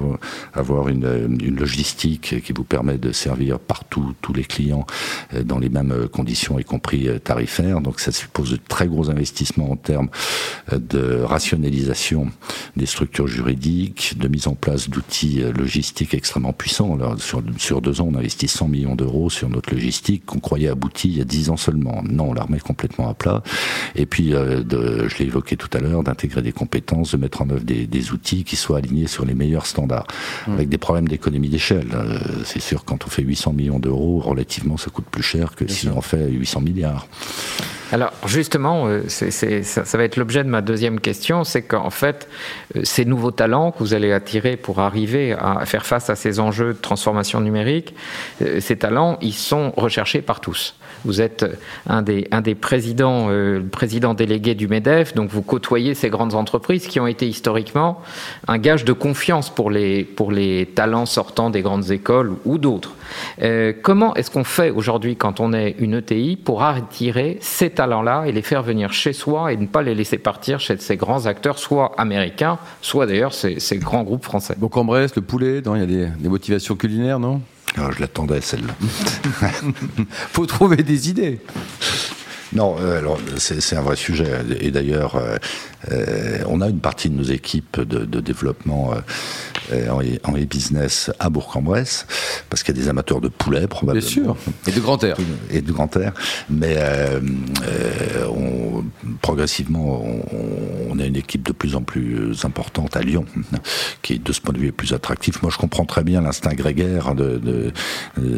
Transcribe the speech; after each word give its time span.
avoir 0.55 0.89
une 0.89 1.07
une 1.27 1.36
logistique 1.39 2.43
qui 2.43 2.53
vous 2.53 2.65
permet 2.65 2.99
de 2.99 3.13
servir 3.13 3.59
partout 3.59 4.15
tous 4.21 4.33
les 4.33 4.45
clients 4.45 4.87
euh, 5.35 5.43
dans 5.43 5.59
les 5.59 5.69
mêmes 5.69 5.93
euh, 5.93 6.09
conditions, 6.09 6.59
y 6.59 6.65
compris 6.65 7.09
euh, 7.09 7.19
tarifaires. 7.19 7.81
Donc 7.81 8.01
ça 8.01 8.13
suppose 8.13 8.51
de 8.51 8.59
très 8.69 8.87
gros 8.87 9.11
investissements 9.11 9.71
en 9.71 9.77
termes 9.77 10.09
de 10.73 11.21
rationalisation 11.23 12.31
des 12.77 12.87
structures 12.87 13.27
juridiques, 13.27 14.15
de 14.19 14.29
mise 14.29 14.49
en 14.49 14.55
place 14.55 14.89
d'outils 14.89 15.43
logistiques 15.57 16.15
extrêmement 16.15 16.53
puissants. 16.53 16.95
Alors, 16.95 17.21
sur, 17.21 17.43
sur 17.59 17.81
deux 17.81 18.01
ans, 18.01 18.09
on 18.13 18.17
investit 18.17 18.49
100 18.49 18.69
millions 18.69 18.97
d'euros 18.97 19.31
sur 19.31 19.49
notre 19.49 19.73
logistique 19.73 20.25
qu'on 20.27 20.41
croyait 20.41 20.69
aboutie 20.69 21.09
il 21.09 21.19
y 21.19 21.21
a 21.21 21.25
10 21.25 21.51
ans 21.51 21.57
seulement. 21.57 22.03
Non, 22.09 22.31
on 22.31 22.35
la 22.35 22.43
remet 22.43 22.59
complètement 22.59 23.09
à 23.09 23.15
plat. 23.15 23.43
Et 23.95 24.07
puis, 24.07 24.31
de, 24.31 25.09
je 25.09 25.19
l'ai 25.19 25.27
évoqué 25.27 25.57
tout 25.57 25.71
à 25.73 25.81
l'heure, 25.81 26.03
d'intégrer 26.03 26.43
des 26.43 26.53
compétences, 26.53 27.13
de 27.13 27.17
mettre 27.17 27.43
en 27.43 27.51
œuvre 27.51 27.65
des, 27.65 27.87
des, 27.87 28.13
outils 28.13 28.45
qui 28.45 28.57
soient 28.57 28.79
alignés 28.79 29.07
sur 29.07 29.25
les 29.25 29.35
meilleurs 29.35 29.67
standards, 29.67 30.07
mmh. 30.47 30.53
avec 30.53 30.69
des 30.69 30.79
problèmes 30.79 31.09
d'économie 31.09 31.26
d'échelle. 31.31 31.89
Euh, 31.95 32.19
c'est 32.45 32.61
sûr, 32.61 32.85
quand 32.85 33.07
on 33.07 33.09
fait 33.09 33.23
800 33.23 33.53
millions 33.53 33.79
d'euros, 33.79 34.21
relativement, 34.21 34.77
ça 34.77 34.91
coûte 34.91 35.07
plus 35.11 35.23
cher 35.23 35.55
que 35.55 35.67
si 35.67 35.89
on 35.89 36.01
fait 36.01 36.31
800 36.31 36.61
milliards. 36.61 37.07
Alors 37.93 38.13
justement, 38.27 38.87
euh, 38.87 39.03
ça, 39.09 39.99
va 39.99 40.05
être 40.05 40.17
l'objet 40.17 40.43
de 40.43 40.49
ma 40.49 40.61
deuxième 40.61 40.99
question, 40.99 41.45
c'est 41.45 41.63
qu'en 41.63 41.91
fait, 41.91 42.29
euh, 42.75 42.81
ces 42.83 43.05
nouveaux 43.05 43.31
talents 43.31 43.71
que 43.71 43.79
vous 43.79 43.95
allez 43.95 44.13
attirer 44.13 44.57
pour 44.57 44.81
arriver 44.81 45.33
à 45.33 45.65
faire 45.67 45.87
face 45.87 46.11
à 46.11 46.17
ces 46.17 46.41
enjeux 46.41 46.75
de 46.75 46.79
transformation 46.79 47.41
numérique, 47.41 47.95
ces 48.61 48.77
talents, 48.77 49.19
ils 49.21 49.33
sont 49.33 49.73
recherchés 49.77 50.21
par 50.21 50.41
tous. 50.41 50.75
Vous 51.05 51.21
êtes 51.21 51.47
un 51.87 52.03
des, 52.03 52.27
un 52.33 52.43
présidents, 52.55 53.27
euh, 53.31 53.63
président 53.71 54.15
délégué 54.15 54.55
du 54.55 54.67
MEDEF, 54.67 55.15
donc 55.15 55.31
vous 55.31 55.43
côtoyez 55.43 55.95
ces 55.95 56.11
grandes 56.11 56.35
entreprises 56.35 56.89
qui 56.89 56.99
ont 56.99 57.07
été 57.07 57.29
historiquement 57.29 58.03
un 58.49 58.59
gage 58.59 58.85
de 58.85 58.93
confiance 58.93 59.49
pour 59.49 59.71
les, 59.71 60.03
pour 60.03 60.33
les 60.33 60.67
talents 60.67 61.07
sortant 61.07 61.51
des 61.51 61.63
grandes 61.63 61.91
écoles 61.93 62.35
ou 62.45 62.59
d'autres. 62.59 62.93
Euh, 63.43 63.73
comment 63.81 64.15
est-ce 64.15 64.31
qu'on 64.31 64.45
fait 64.45 64.71
aujourd'hui 64.71 65.17
quand 65.17 65.41
on 65.41 65.53
est 65.53 65.77
une 65.79 65.95
ETI 65.95 66.37
pour 66.37 66.63
attirer 66.63 67.39
ces 67.41 67.71
talents-là 67.71 68.25
et 68.27 68.33
les 68.33 68.43
faire 68.43 68.63
venir 68.63 68.93
chez 68.93 69.13
soi 69.13 69.53
et 69.53 69.57
ne 69.57 69.67
pas 69.67 69.83
les 69.83 69.95
laisser 69.95 70.19
partir 70.19 70.61
chez 70.61 70.77
ces 70.79 70.97
grands 70.97 71.27
acteurs, 71.27 71.59
soit 71.59 71.93
américains, 71.99 72.59
soit 72.83 73.07
d'ailleurs 73.07 73.35
ces, 73.35 73.61
ces 73.61 73.79
grands 73.79 74.03
groupes 74.03 74.25
français? 74.25 74.57
Donc 74.59 74.77
en 74.77 74.85
Brest, 74.85 75.17
le 75.17 75.23
poulet, 75.23 75.63
il 75.65 75.79
y 75.79 75.83
a 75.83 75.87
des, 75.87 76.07
des 76.19 76.29
motivations 76.29 76.77
culinaires, 76.77 77.19
non? 77.19 77.41
Ah, 77.79 77.91
je 77.95 78.01
l'attendais 78.01 78.41
celle-là. 78.41 78.75
Faut 80.09 80.47
trouver 80.47 80.77
des 80.77 81.11
idées. 81.11 81.41
Non, 82.53 82.77
euh, 82.81 82.99
alors 82.99 83.19
c'est 83.37 83.77
un 83.77 83.83
vrai 83.83 83.97
sujet. 83.97 84.31
Et 84.61 84.71
d'ailleurs, 84.71 85.17
euh, 85.17 85.37
euh, 85.93 86.39
on 86.47 86.61
a 86.61 86.69
une 86.69 86.81
partie 86.81 87.11
de 87.11 87.15
nos 87.15 87.25
équipes 87.25 87.81
de, 87.81 88.05
de 88.05 88.21
développement 88.21 88.93
euh, 88.93 89.01
en, 89.73 90.01
en 90.31 90.37
e-business 90.37 91.11
à 91.19 91.31
Bourg-en-Bresse, 91.31 92.07
parce 92.51 92.63
qu'il 92.63 92.77
y 92.77 92.79
a 92.79 92.83
des 92.83 92.89
amateurs 92.89 93.21
de 93.21 93.29
poulet 93.29 93.67
probablement. 93.67 94.07
Bien 94.07 94.11
sûr. 94.11 94.37
Et 94.67 94.73
de 94.73 94.81
grand 94.81 95.03
air. 95.05 95.17
Et 95.51 95.61
de 95.61 95.73
grand 95.73 95.95
air. 95.97 96.13
Mais 96.51 96.77
on, 98.29 98.85
progressivement, 99.23 100.03
on, 100.05 100.23
on 100.91 100.99
a 100.99 101.05
une 101.05 101.17
équipe 101.17 101.43
de 101.47 101.53
plus 101.53 101.77
en 101.77 101.83
plus 101.83 102.45
importante 102.45 102.97
à 102.97 103.01
Lyon, 103.01 103.25
qui 104.03 104.15
est 104.15 104.23
de 104.23 104.33
ce 104.33 104.41
point 104.41 104.55
de 104.55 104.59
vue 104.59 104.73
plus 104.73 104.93
attractif. 104.93 105.43
Moi, 105.43 105.51
je 105.53 105.59
comprends 105.59 105.85
très 105.85 106.05
bien 106.05 106.21
l'instinct 106.21 106.55
grégaire 106.55 107.15
de, 107.15 107.39
de, 107.39 107.73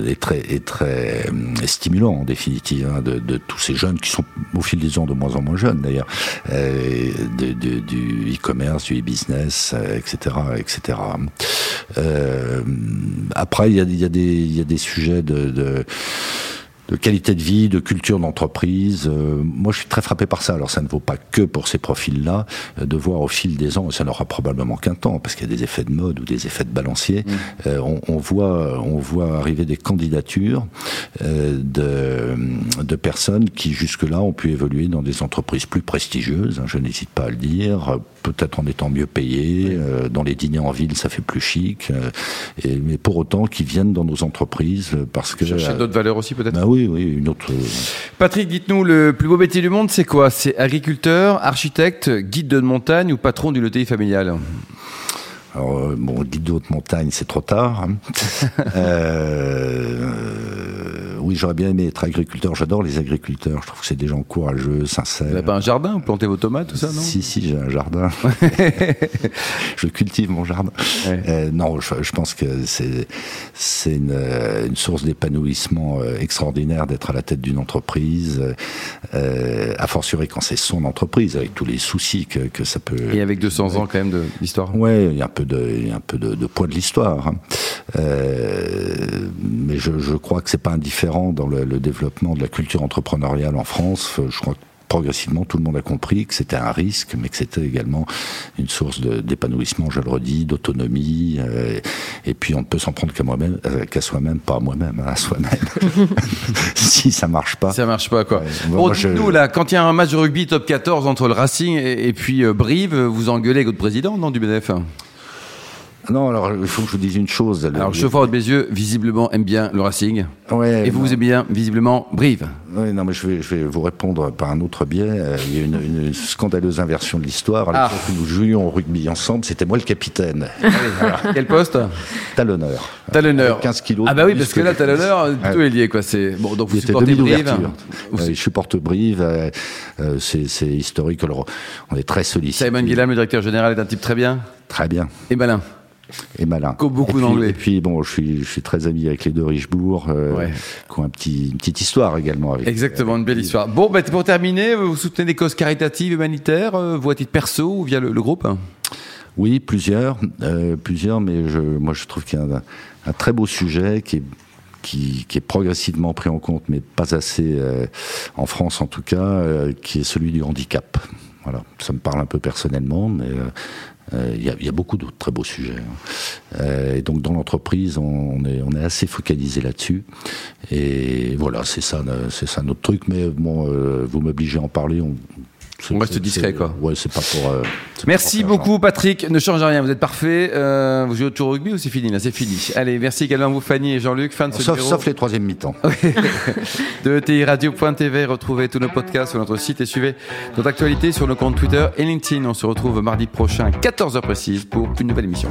est 0.09 0.21
très, 0.21 0.39
est 0.39 0.65
très 0.65 1.27
stimulant 1.65 2.15
en 2.15 2.25
définitive 2.25 2.89
hein, 2.93 3.03
de, 3.03 3.19
de, 3.19 3.37
tous 3.37 3.59
ces 3.59 3.75
jeunes 3.75 3.99
qui 3.99 4.11
sont 4.11 4.25
au 4.55 4.61
fil 4.61 4.79
des 4.79 4.99
ans 4.99 5.07
de 5.07 5.15
moins 5.15 5.35
en 5.37 5.43
moins 5.43 5.57
jeunes 5.57 5.81
d'ailleurs, 5.81 6.07
euh, 6.51 7.13
du 7.37 8.35
e-commerce, 8.35 8.85
du 8.85 8.99
e-business, 8.99 9.75
etc., 9.95 10.37
etc. 10.57 10.99
Euh, 11.97 12.63
après, 13.35 13.71
il 13.71 13.77
y 13.77 13.81
a, 13.81 13.85
y, 13.85 14.05
a 14.05 14.09
y 14.09 14.61
a, 14.61 14.65
des 14.65 14.79
sujets 14.79 15.23
de, 15.23 15.51
de 15.51 15.85
de 16.89 16.97
qualité 16.97 17.35
de 17.35 17.43
vie, 17.43 17.69
de 17.69 17.81
culture 17.81 18.19
d'entreprise. 18.19 19.09
Euh, 19.13 19.43
moi, 19.43 19.73
je 19.73 19.81
suis 19.81 19.89
très 19.89 20.01
frappé 20.01 20.27
par 20.27 20.43
ça. 20.43 20.55
Alors, 20.55 20.71
ça 20.71 20.81
ne 20.81 20.89
vaut 20.89 21.01
pas 21.01 21.17
que 21.17 21.43
pour 21.43 21.69
ces 21.69 21.79
profils-là, 21.79 22.47
euh, 22.81 22.87
de 22.87 22.97
voir 22.97 23.21
au 23.21 23.29
fil 23.29 23.57
des 23.57 23.77
ans, 23.77 23.89
et 23.91 23.93
ça 23.93 24.05
n'aura 24.05 24.25
probablement 24.25 24.77
qu'un 24.77 24.95
temps, 24.95 25.19
parce 25.19 25.35
qu'il 25.35 25.49
y 25.49 25.53
a 25.53 25.55
des 25.55 25.63
effets 25.63 25.85
de 25.85 25.93
mode 25.93 26.21
ou 26.21 26.25
des 26.25 26.47
effets 26.47 26.65
de 26.65 26.71
balancier. 26.71 27.25
Mmh. 27.27 27.33
Euh, 27.67 27.81
on, 27.81 28.01
on, 28.09 28.17
voit, 28.17 28.83
on 28.83 28.99
voit 28.99 29.37
arriver 29.37 29.65
des 29.65 29.77
candidatures 29.77 30.67
de, 31.21 32.37
de 32.83 32.97
personnes 32.97 33.51
qui 33.51 33.73
jusque-là 33.73 34.21
ont 34.21 34.33
pu 34.33 34.51
évoluer 34.51 34.89
dans 34.89 35.03
des 35.03 35.23
entreprises 35.23 35.67
plus 35.67 35.83
prestigieuses. 35.83 36.59
Hein, 36.59 36.65
je 36.67 36.79
n'hésite 36.79 37.11
pas 37.11 37.25
à 37.25 37.31
le 37.31 37.37
dire. 37.37 37.99
Peut-être 38.33 38.61
en 38.61 38.67
étant 38.67 38.91
mieux 38.91 39.07
payés, 39.07 39.79
oui. 39.79 40.11
dans 40.11 40.23
les 40.23 40.35
dîners 40.35 40.59
en 40.59 40.71
ville, 40.71 40.97
ça 40.97 41.09
fait 41.09 41.23
plus 41.23 41.41
chic. 41.41 41.91
Et, 42.63 42.77
mais 42.77 42.99
pour 42.99 43.17
autant, 43.17 43.47
qui 43.47 43.65
viennent 43.65 43.93
dans 43.93 44.05
nos 44.05 44.23
entreprises 44.23 44.91
parce 45.13 45.35
que 45.35 45.45
chercher 45.45 45.75
d'autres 45.75 45.93
valeurs 45.93 46.17
aussi, 46.17 46.35
peut-être. 46.35 46.55
Bah 46.55 46.67
oui, 46.67 46.87
oui, 46.87 47.03
une 47.05 47.29
autre. 47.29 47.47
Patrick, 48.19 48.49
dites-nous, 48.49 48.85
le 48.85 49.13
plus 49.13 49.29
beau 49.29 49.37
métier 49.37 49.61
du 49.61 49.71
monde, 49.71 49.91
c'est 49.91 50.05
quoi? 50.05 50.31
C'est 50.31 50.57
agriculteur, 50.57 51.45
architecte, 51.45 52.11
guide 52.11 52.49
de 52.49 52.61
montagne 52.61 53.13
ou 53.13 53.17
patron 53.17 53.53
du 53.53 53.61
loterie 53.61 53.87
familial 53.87 54.37
alors, 55.55 55.95
bon, 55.97 56.23
guide 56.25 56.45
de 56.45 56.53
haute 56.53 56.71
montagne, 56.71 57.09
c'est 57.11 57.27
trop 57.27 57.41
tard. 57.41 57.83
Hein. 57.83 57.97
euh, 58.77 60.58
oui, 61.21 61.35
j'aurais 61.35 61.55
bien 61.55 61.71
aimé 61.71 61.87
être 61.87 62.05
agriculteur. 62.05 62.55
J'adore 62.55 62.83
les 62.83 62.99
agriculteurs. 62.99 63.61
Je 63.63 63.67
trouve 63.67 63.81
que 63.81 63.87
c'est 63.87 63.97
des 63.97 64.09
gens 64.09 64.23
courageux, 64.23 64.87
sincères. 64.87 65.27
Vous 65.27 65.35
n'avez 65.35 65.47
pas 65.47 65.57
un 65.57 65.61
jardin 65.61 65.95
Vous 65.95 66.01
plantez 66.01 66.27
vos 66.27 66.37
tomates, 66.37 66.69
tout 66.69 66.77
ça, 66.77 66.89
non? 66.89 67.01
Si, 67.01 67.23
si, 67.23 67.47
j'ai 67.47 67.57
un 67.57 67.69
jardin. 67.69 68.11
je 69.77 69.87
cultive 69.87 70.31
mon 70.31 70.45
jardin. 70.45 70.73
Ouais. 71.07 71.23
Euh, 71.29 71.51
non, 71.53 71.81
je, 71.81 72.03
je, 72.03 72.13
pense 72.13 72.35
que 72.35 72.47
c'est 72.65 73.07
c'est 73.55 73.95
une, 73.95 74.17
une, 74.67 74.77
source 74.77 75.05
d'épanouissement 75.05 76.01
euh, 76.01 76.19
extraordinaire 76.19 76.87
d'être 76.87 77.11
à 77.11 77.13
la 77.13 77.23
tête 77.23 77.41
d'une 77.41 77.59
entreprise, 77.59 78.43
euh, 79.15 79.75
à 79.79 79.87
fortiori 79.87 80.29
quand 80.29 80.41
c'est 80.41 80.57
son 80.57 80.85
entreprise, 80.85 81.37
avec 81.37 81.55
tous 81.55 81.65
les 81.65 81.79
soucis 81.79 82.27
que, 82.27 82.41
que 82.41 82.65
ça 82.65 82.81
peut. 82.81 83.15
Et 83.15 83.21
avec 83.21 83.39
200 83.39 83.77
ans 83.77 83.87
quand 83.87 83.99
même 83.99 84.25
d'histoire. 84.41 84.75
Ouais, 84.77 85.09
il 85.11 85.17
y 85.17 85.23
a 85.23 85.27
un 85.27 85.29
peu 85.29 85.45
de, 85.45 85.69
il 85.79 85.89
y 85.89 85.91
a 85.91 85.97
un 85.97 86.01
peu 86.01 86.19
de, 86.19 86.35
de 86.35 86.47
poids 86.47 86.67
de 86.67 86.75
l'histoire. 86.75 87.29
Hein. 87.29 87.35
Euh, 87.99 89.29
mais 89.41 89.79
je, 89.79 89.99
je 89.99 90.15
crois 90.15 90.41
que 90.41 90.51
c'est 90.51 90.63
pas 90.63 90.73
indifférent 90.73 91.08
dans 91.09 91.47
le, 91.47 91.65
le, 91.65 91.81
développement 91.81 92.35
de 92.35 92.41
la 92.41 92.49
culture 92.49 92.83
entrepreneuriale 92.83 93.57
en 93.57 93.65
France. 93.65 94.21
Je 94.29 94.39
crois 94.41 94.55
que 94.55 94.61
progressivement, 94.89 95.45
tout 95.45 95.59
le 95.59 95.63
monde 95.63 95.77
a 95.77 95.83
compris 95.83 96.27
que 96.27 96.35
c'était 96.35 96.57
un 96.57 96.73
risque, 96.73 97.15
mais 97.17 97.29
que 97.29 97.37
c'était 97.37 97.61
également 97.61 98.07
une 98.59 98.69
source 98.69 99.01
d'épanouissement, 99.01 99.91
je 99.91 100.01
le 100.01 100.11
redis, 100.11 100.45
d'autonomie. 100.45 101.37
Euh, 101.39 101.79
et 102.25 102.35
puis, 102.35 102.55
on 102.55 102.61
ne 102.61 102.65
peut 102.65 102.79
s'en 102.79 102.93
prendre 102.93 103.13
qu'à 103.13 103.23
moi-même, 103.23 103.59
euh, 103.67 103.85
qu'à 103.85 104.01
soi-même, 104.01 104.39
pas 104.39 104.57
à 104.57 104.61
moi-même, 104.61 105.03
à 105.07 105.15
soi-même. 105.15 105.51
si 106.75 107.13
ça 107.13 107.29
marche 107.29 107.57
pas. 107.57 107.73
Ça 107.73 107.87
marche 107.87 108.09
pas, 108.09 108.25
quoi. 108.25 108.39
Ouais, 108.39 108.47
bon, 108.71 108.93
je... 108.95 109.09
nous, 109.09 109.31
là, 109.31 109.49
quand 109.49 109.71
il 109.71 109.75
y 109.75 109.79
a 109.79 109.85
un 109.85 109.93
match 109.93 110.11
de 110.11 110.17
rugby 110.17 110.47
top 110.47 110.67
14 110.67 111.07
entre 111.07 111.29
le 111.29 111.35
Racing 111.35 111.77
et, 111.77 112.09
et 112.09 112.13
puis 112.13 112.45
euh, 112.45 112.53
Brive, 112.53 112.97
vous 112.97 113.29
engueulez 113.29 113.59
avec 113.59 113.67
votre 113.67 113.79
président, 113.79 114.17
non, 114.17 114.31
du 114.31 114.41
BDF 114.41 114.71
non, 116.11 116.31
alors 116.31 116.53
il 116.53 116.67
faut 116.67 116.83
que 116.83 116.89
je 116.89 116.93
vous 116.93 116.99
dise 116.99 117.17
une 117.17 117.29
chose. 117.29 117.67
Alors, 117.67 117.89
le 117.89 117.95
chauffeur 117.95 118.27
de 118.27 118.31
Bézieux, 118.31 118.69
visiblement, 118.71 119.31
aime 119.31 119.45
bien 119.45 119.71
le 119.75 119.83
Racing. 119.83 120.25
Ouais, 120.51 120.87
et 120.87 120.91
vous, 120.91 121.01
vous 121.01 121.13
aimez 121.13 121.27
bien, 121.27 121.47
visiblement, 121.51 122.09
Brive. 122.13 122.49
Oui, 122.75 122.93
non, 122.93 123.05
mais 123.05 123.13
je 123.13 123.27
vais, 123.27 123.43
je 123.43 123.55
vais 123.55 123.65
vous 123.65 123.83
répondre 123.83 124.31
par 124.31 124.51
un 124.51 124.61
autre 124.61 124.85
biais. 124.87 125.09
Euh, 125.09 125.37
il 125.47 125.59
y 125.59 125.61
a 125.61 125.65
une, 125.65 126.07
une 126.07 126.15
scandaleuse 126.15 126.81
inversion 126.81 127.19
de 127.19 127.25
l'histoire. 127.25 127.69
À 127.71 127.87
ah. 127.87 127.91
où 128.09 128.13
nous 128.15 128.25
jouions 128.25 128.67
au 128.67 128.71
rugby 128.71 129.09
ensemble, 129.09 129.45
c'était 129.45 129.67
moi 129.67 129.77
le 129.77 129.83
capitaine. 129.83 130.49
Ah 130.63 130.69
alors, 131.01 131.21
quel 131.35 131.47
poste 131.47 131.79
Talonneur. 132.37 132.89
Talonneur. 133.13 133.61
15 133.61 133.81
kilos. 133.83 134.07
Ah 134.09 134.15
bah 134.15 134.25
oui, 134.25 134.35
parce 134.35 134.53
que 134.53 134.61
là, 134.61 134.75
talonneur, 134.75 135.29
tout 135.53 135.61
est 135.61 135.71
lié, 135.71 135.89
quoi. 135.89 136.03
C'est 136.03 136.31
bon, 136.39 136.55
donc 136.55 136.71
vous 136.71 136.81
supportez 136.81 137.15
Brive. 137.15 137.49
Euh, 137.49 138.27
je 138.29 138.33
supporte 138.33 138.77
Brive. 138.77 139.21
Euh, 139.21 139.51
c'est 140.19 140.67
historique. 140.67 141.23
Alors, 141.25 141.45
on 141.91 141.97
est 141.97 142.07
très 142.07 142.25
sollicité. 142.25 142.67
Simon 142.67 142.83
Guillam, 142.83 143.11
le 143.11 143.15
directeur 143.15 143.43
général, 143.43 143.77
est 143.77 143.81
un 143.81 143.87
type 143.87 144.01
très 144.01 144.15
bien. 144.15 144.41
Très 144.69 144.89
bien. 144.89 145.09
Et 145.31 145.37
malin 145.37 145.61
et 146.39 146.47
malin. 146.47 146.73
Comme 146.73 146.95
beaucoup 146.95 147.21
d'anglais. 147.21 147.51
Et 147.51 147.53
puis 147.53 147.83
bon, 147.83 148.03
je 148.03 148.11
suis, 148.11 148.39
je 148.39 148.49
suis 148.49 148.63
très 148.63 148.87
ami 148.87 149.07
avec 149.07 149.27
les 149.27 149.31
deux 149.31 149.45
Richebourg, 149.45 150.07
euh, 150.09 150.35
ouais. 150.35 150.53
qui 150.91 151.01
ont 151.01 151.05
un 151.05 151.11
petit, 151.11 151.51
une 151.51 151.59
petite 151.59 151.83
histoire 151.83 152.17
également. 152.17 152.55
Avec, 152.55 152.67
Exactement, 152.67 153.13
avec 153.13 153.21
une 153.21 153.27
belle 153.27 153.41
histoire. 153.41 153.69
Bon, 153.69 153.91
bah, 153.91 154.03
pour 154.03 154.25
terminer, 154.25 154.75
vous 154.75 154.97
soutenez 154.97 155.27
des 155.27 155.35
causes 155.35 155.55
caritatives, 155.55 156.15
humanitaires, 156.15 156.75
euh, 156.77 156.97
vous 156.97 157.11
à 157.11 157.15
titre 157.15 157.31
perso 157.31 157.81
ou 157.81 157.85
via 157.85 158.01
le, 158.01 158.11
le 158.11 158.23
groupe? 158.23 158.49
Oui, 159.37 159.61
plusieurs, 159.61 160.19
euh, 160.41 160.77
plusieurs, 160.77 161.21
mais 161.21 161.47
je, 161.47 161.61
moi 161.61 161.93
je 161.93 162.07
trouve 162.07 162.25
qu'il 162.25 162.39
y 162.39 162.43
a 162.43 162.45
un, 162.45 162.63
un, 163.07 163.13
très 163.13 163.33
beau 163.33 163.47
sujet 163.47 164.01
qui 164.01 164.17
est 164.17 164.23
qui, 164.83 165.27
qui, 165.29 165.39
est 165.39 165.43
progressivement 165.43 166.15
pris 166.15 166.31
en 166.31 166.39
compte, 166.39 166.65
mais 166.69 166.81
pas 166.81 167.15
assez 167.15 167.57
euh, 167.59 167.87
en 168.37 168.47
France 168.47 168.81
en 168.81 168.87
tout 168.87 169.03
cas, 169.03 169.17
euh, 169.17 169.73
qui 169.73 170.01
est 170.01 170.05
celui 170.05 170.33
du 170.33 170.43
handicap. 170.43 170.99
Voilà, 171.45 171.63
ça 171.79 171.93
me 171.93 171.99
parle 171.99 172.21
un 172.21 172.27
peu 172.27 172.39
personnellement, 172.39 173.09
mais 173.09 173.27
euh, 173.27 173.51
il 174.13 174.19
euh, 174.19 174.55
y, 174.61 174.65
y, 174.65 174.69
a 174.69 174.73
beaucoup 174.73 174.97
d'autres 174.97 175.17
très 175.19 175.31
beaux 175.31 175.45
sujets. 175.45 175.75
Hein. 175.79 176.59
Euh, 176.61 176.97
et 176.97 177.03
donc 177.03 177.21
dans 177.21 177.33
l'entreprise, 177.33 177.99
on, 177.99 178.03
on, 178.03 178.45
est, 178.45 178.63
on 178.63 178.71
est 178.73 178.85
assez 178.85 179.07
focalisé 179.07 179.61
là-dessus. 179.61 180.05
Et 180.71 181.37
voilà, 181.37 181.65
c'est 181.65 181.81
ça, 181.81 182.03
c'est 182.31 182.49
ça 182.49 182.63
notre 182.63 182.81
truc. 182.81 183.09
Mais 183.09 183.29
bon, 183.29 183.69
euh, 183.69 184.07
vous 184.09 184.21
m'obligez 184.21 184.59
à 184.59 184.63
en 184.63 184.69
parler. 184.69 185.03
On 185.91 185.99
reste 185.99 186.19
discret, 186.19 186.53
quoi. 186.53 186.75
Ouais, 186.81 186.95
c'est 186.95 187.13
pas 187.13 187.21
pour. 187.21 187.51
Euh, 187.51 187.63
merci 188.07 188.43
pour 188.43 188.59
beaucoup, 188.59 188.79
Patrick. 188.79 189.29
Ne 189.31 189.39
changez 189.39 189.65
rien, 189.65 189.81
vous 189.81 189.91
êtes 189.91 190.01
parfait. 190.01 190.51
Euh, 190.53 191.07
vous 191.09 191.15
jouez 191.15 191.27
au 191.27 191.31
tour 191.31 191.53
rugby 191.53 191.73
ou 191.73 191.79
c'est 191.79 191.89
fini 191.89 192.11
Là, 192.11 192.19
c'est 192.19 192.33
fini. 192.33 192.71
Allez, 192.75 192.99
merci 192.99 193.25
également 193.25 193.47
à 193.47 193.49
vous, 193.49 193.61
Fanny 193.61 193.95
et 193.95 194.01
Jean-Luc. 194.01 194.33
Fin 194.33 194.49
de 194.49 194.55
ce 194.55 194.63
sauf, 194.63 194.77
numéro. 194.77 194.91
sauf 194.91 195.07
les 195.07 195.15
troisième 195.15 195.45
mi-temps. 195.45 195.75
de 197.05 197.17
ETI 197.19 197.45
Radio.tv. 197.45 198.25
Retrouvez 198.25 198.69
tous 198.69 198.81
nos 198.81 198.89
podcasts 198.89 199.31
sur 199.31 199.41
notre 199.41 199.57
site 199.57 199.81
et 199.81 199.87
suivez 199.87 200.15
notre 200.57 200.69
actualité 200.69 201.13
sur 201.13 201.27
nos 201.27 201.37
comptes 201.37 201.57
Twitter 201.57 201.87
et 201.97 202.05
LinkedIn. 202.05 202.45
On 202.45 202.55
se 202.55 202.67
retrouve 202.67 203.01
mardi 203.01 203.27
prochain, 203.27 203.67
à 203.67 203.71
14h 203.71 204.21
précise, 204.21 204.65
pour 204.65 204.89
une 205.01 205.07
nouvelle 205.07 205.25
émission. 205.27 205.51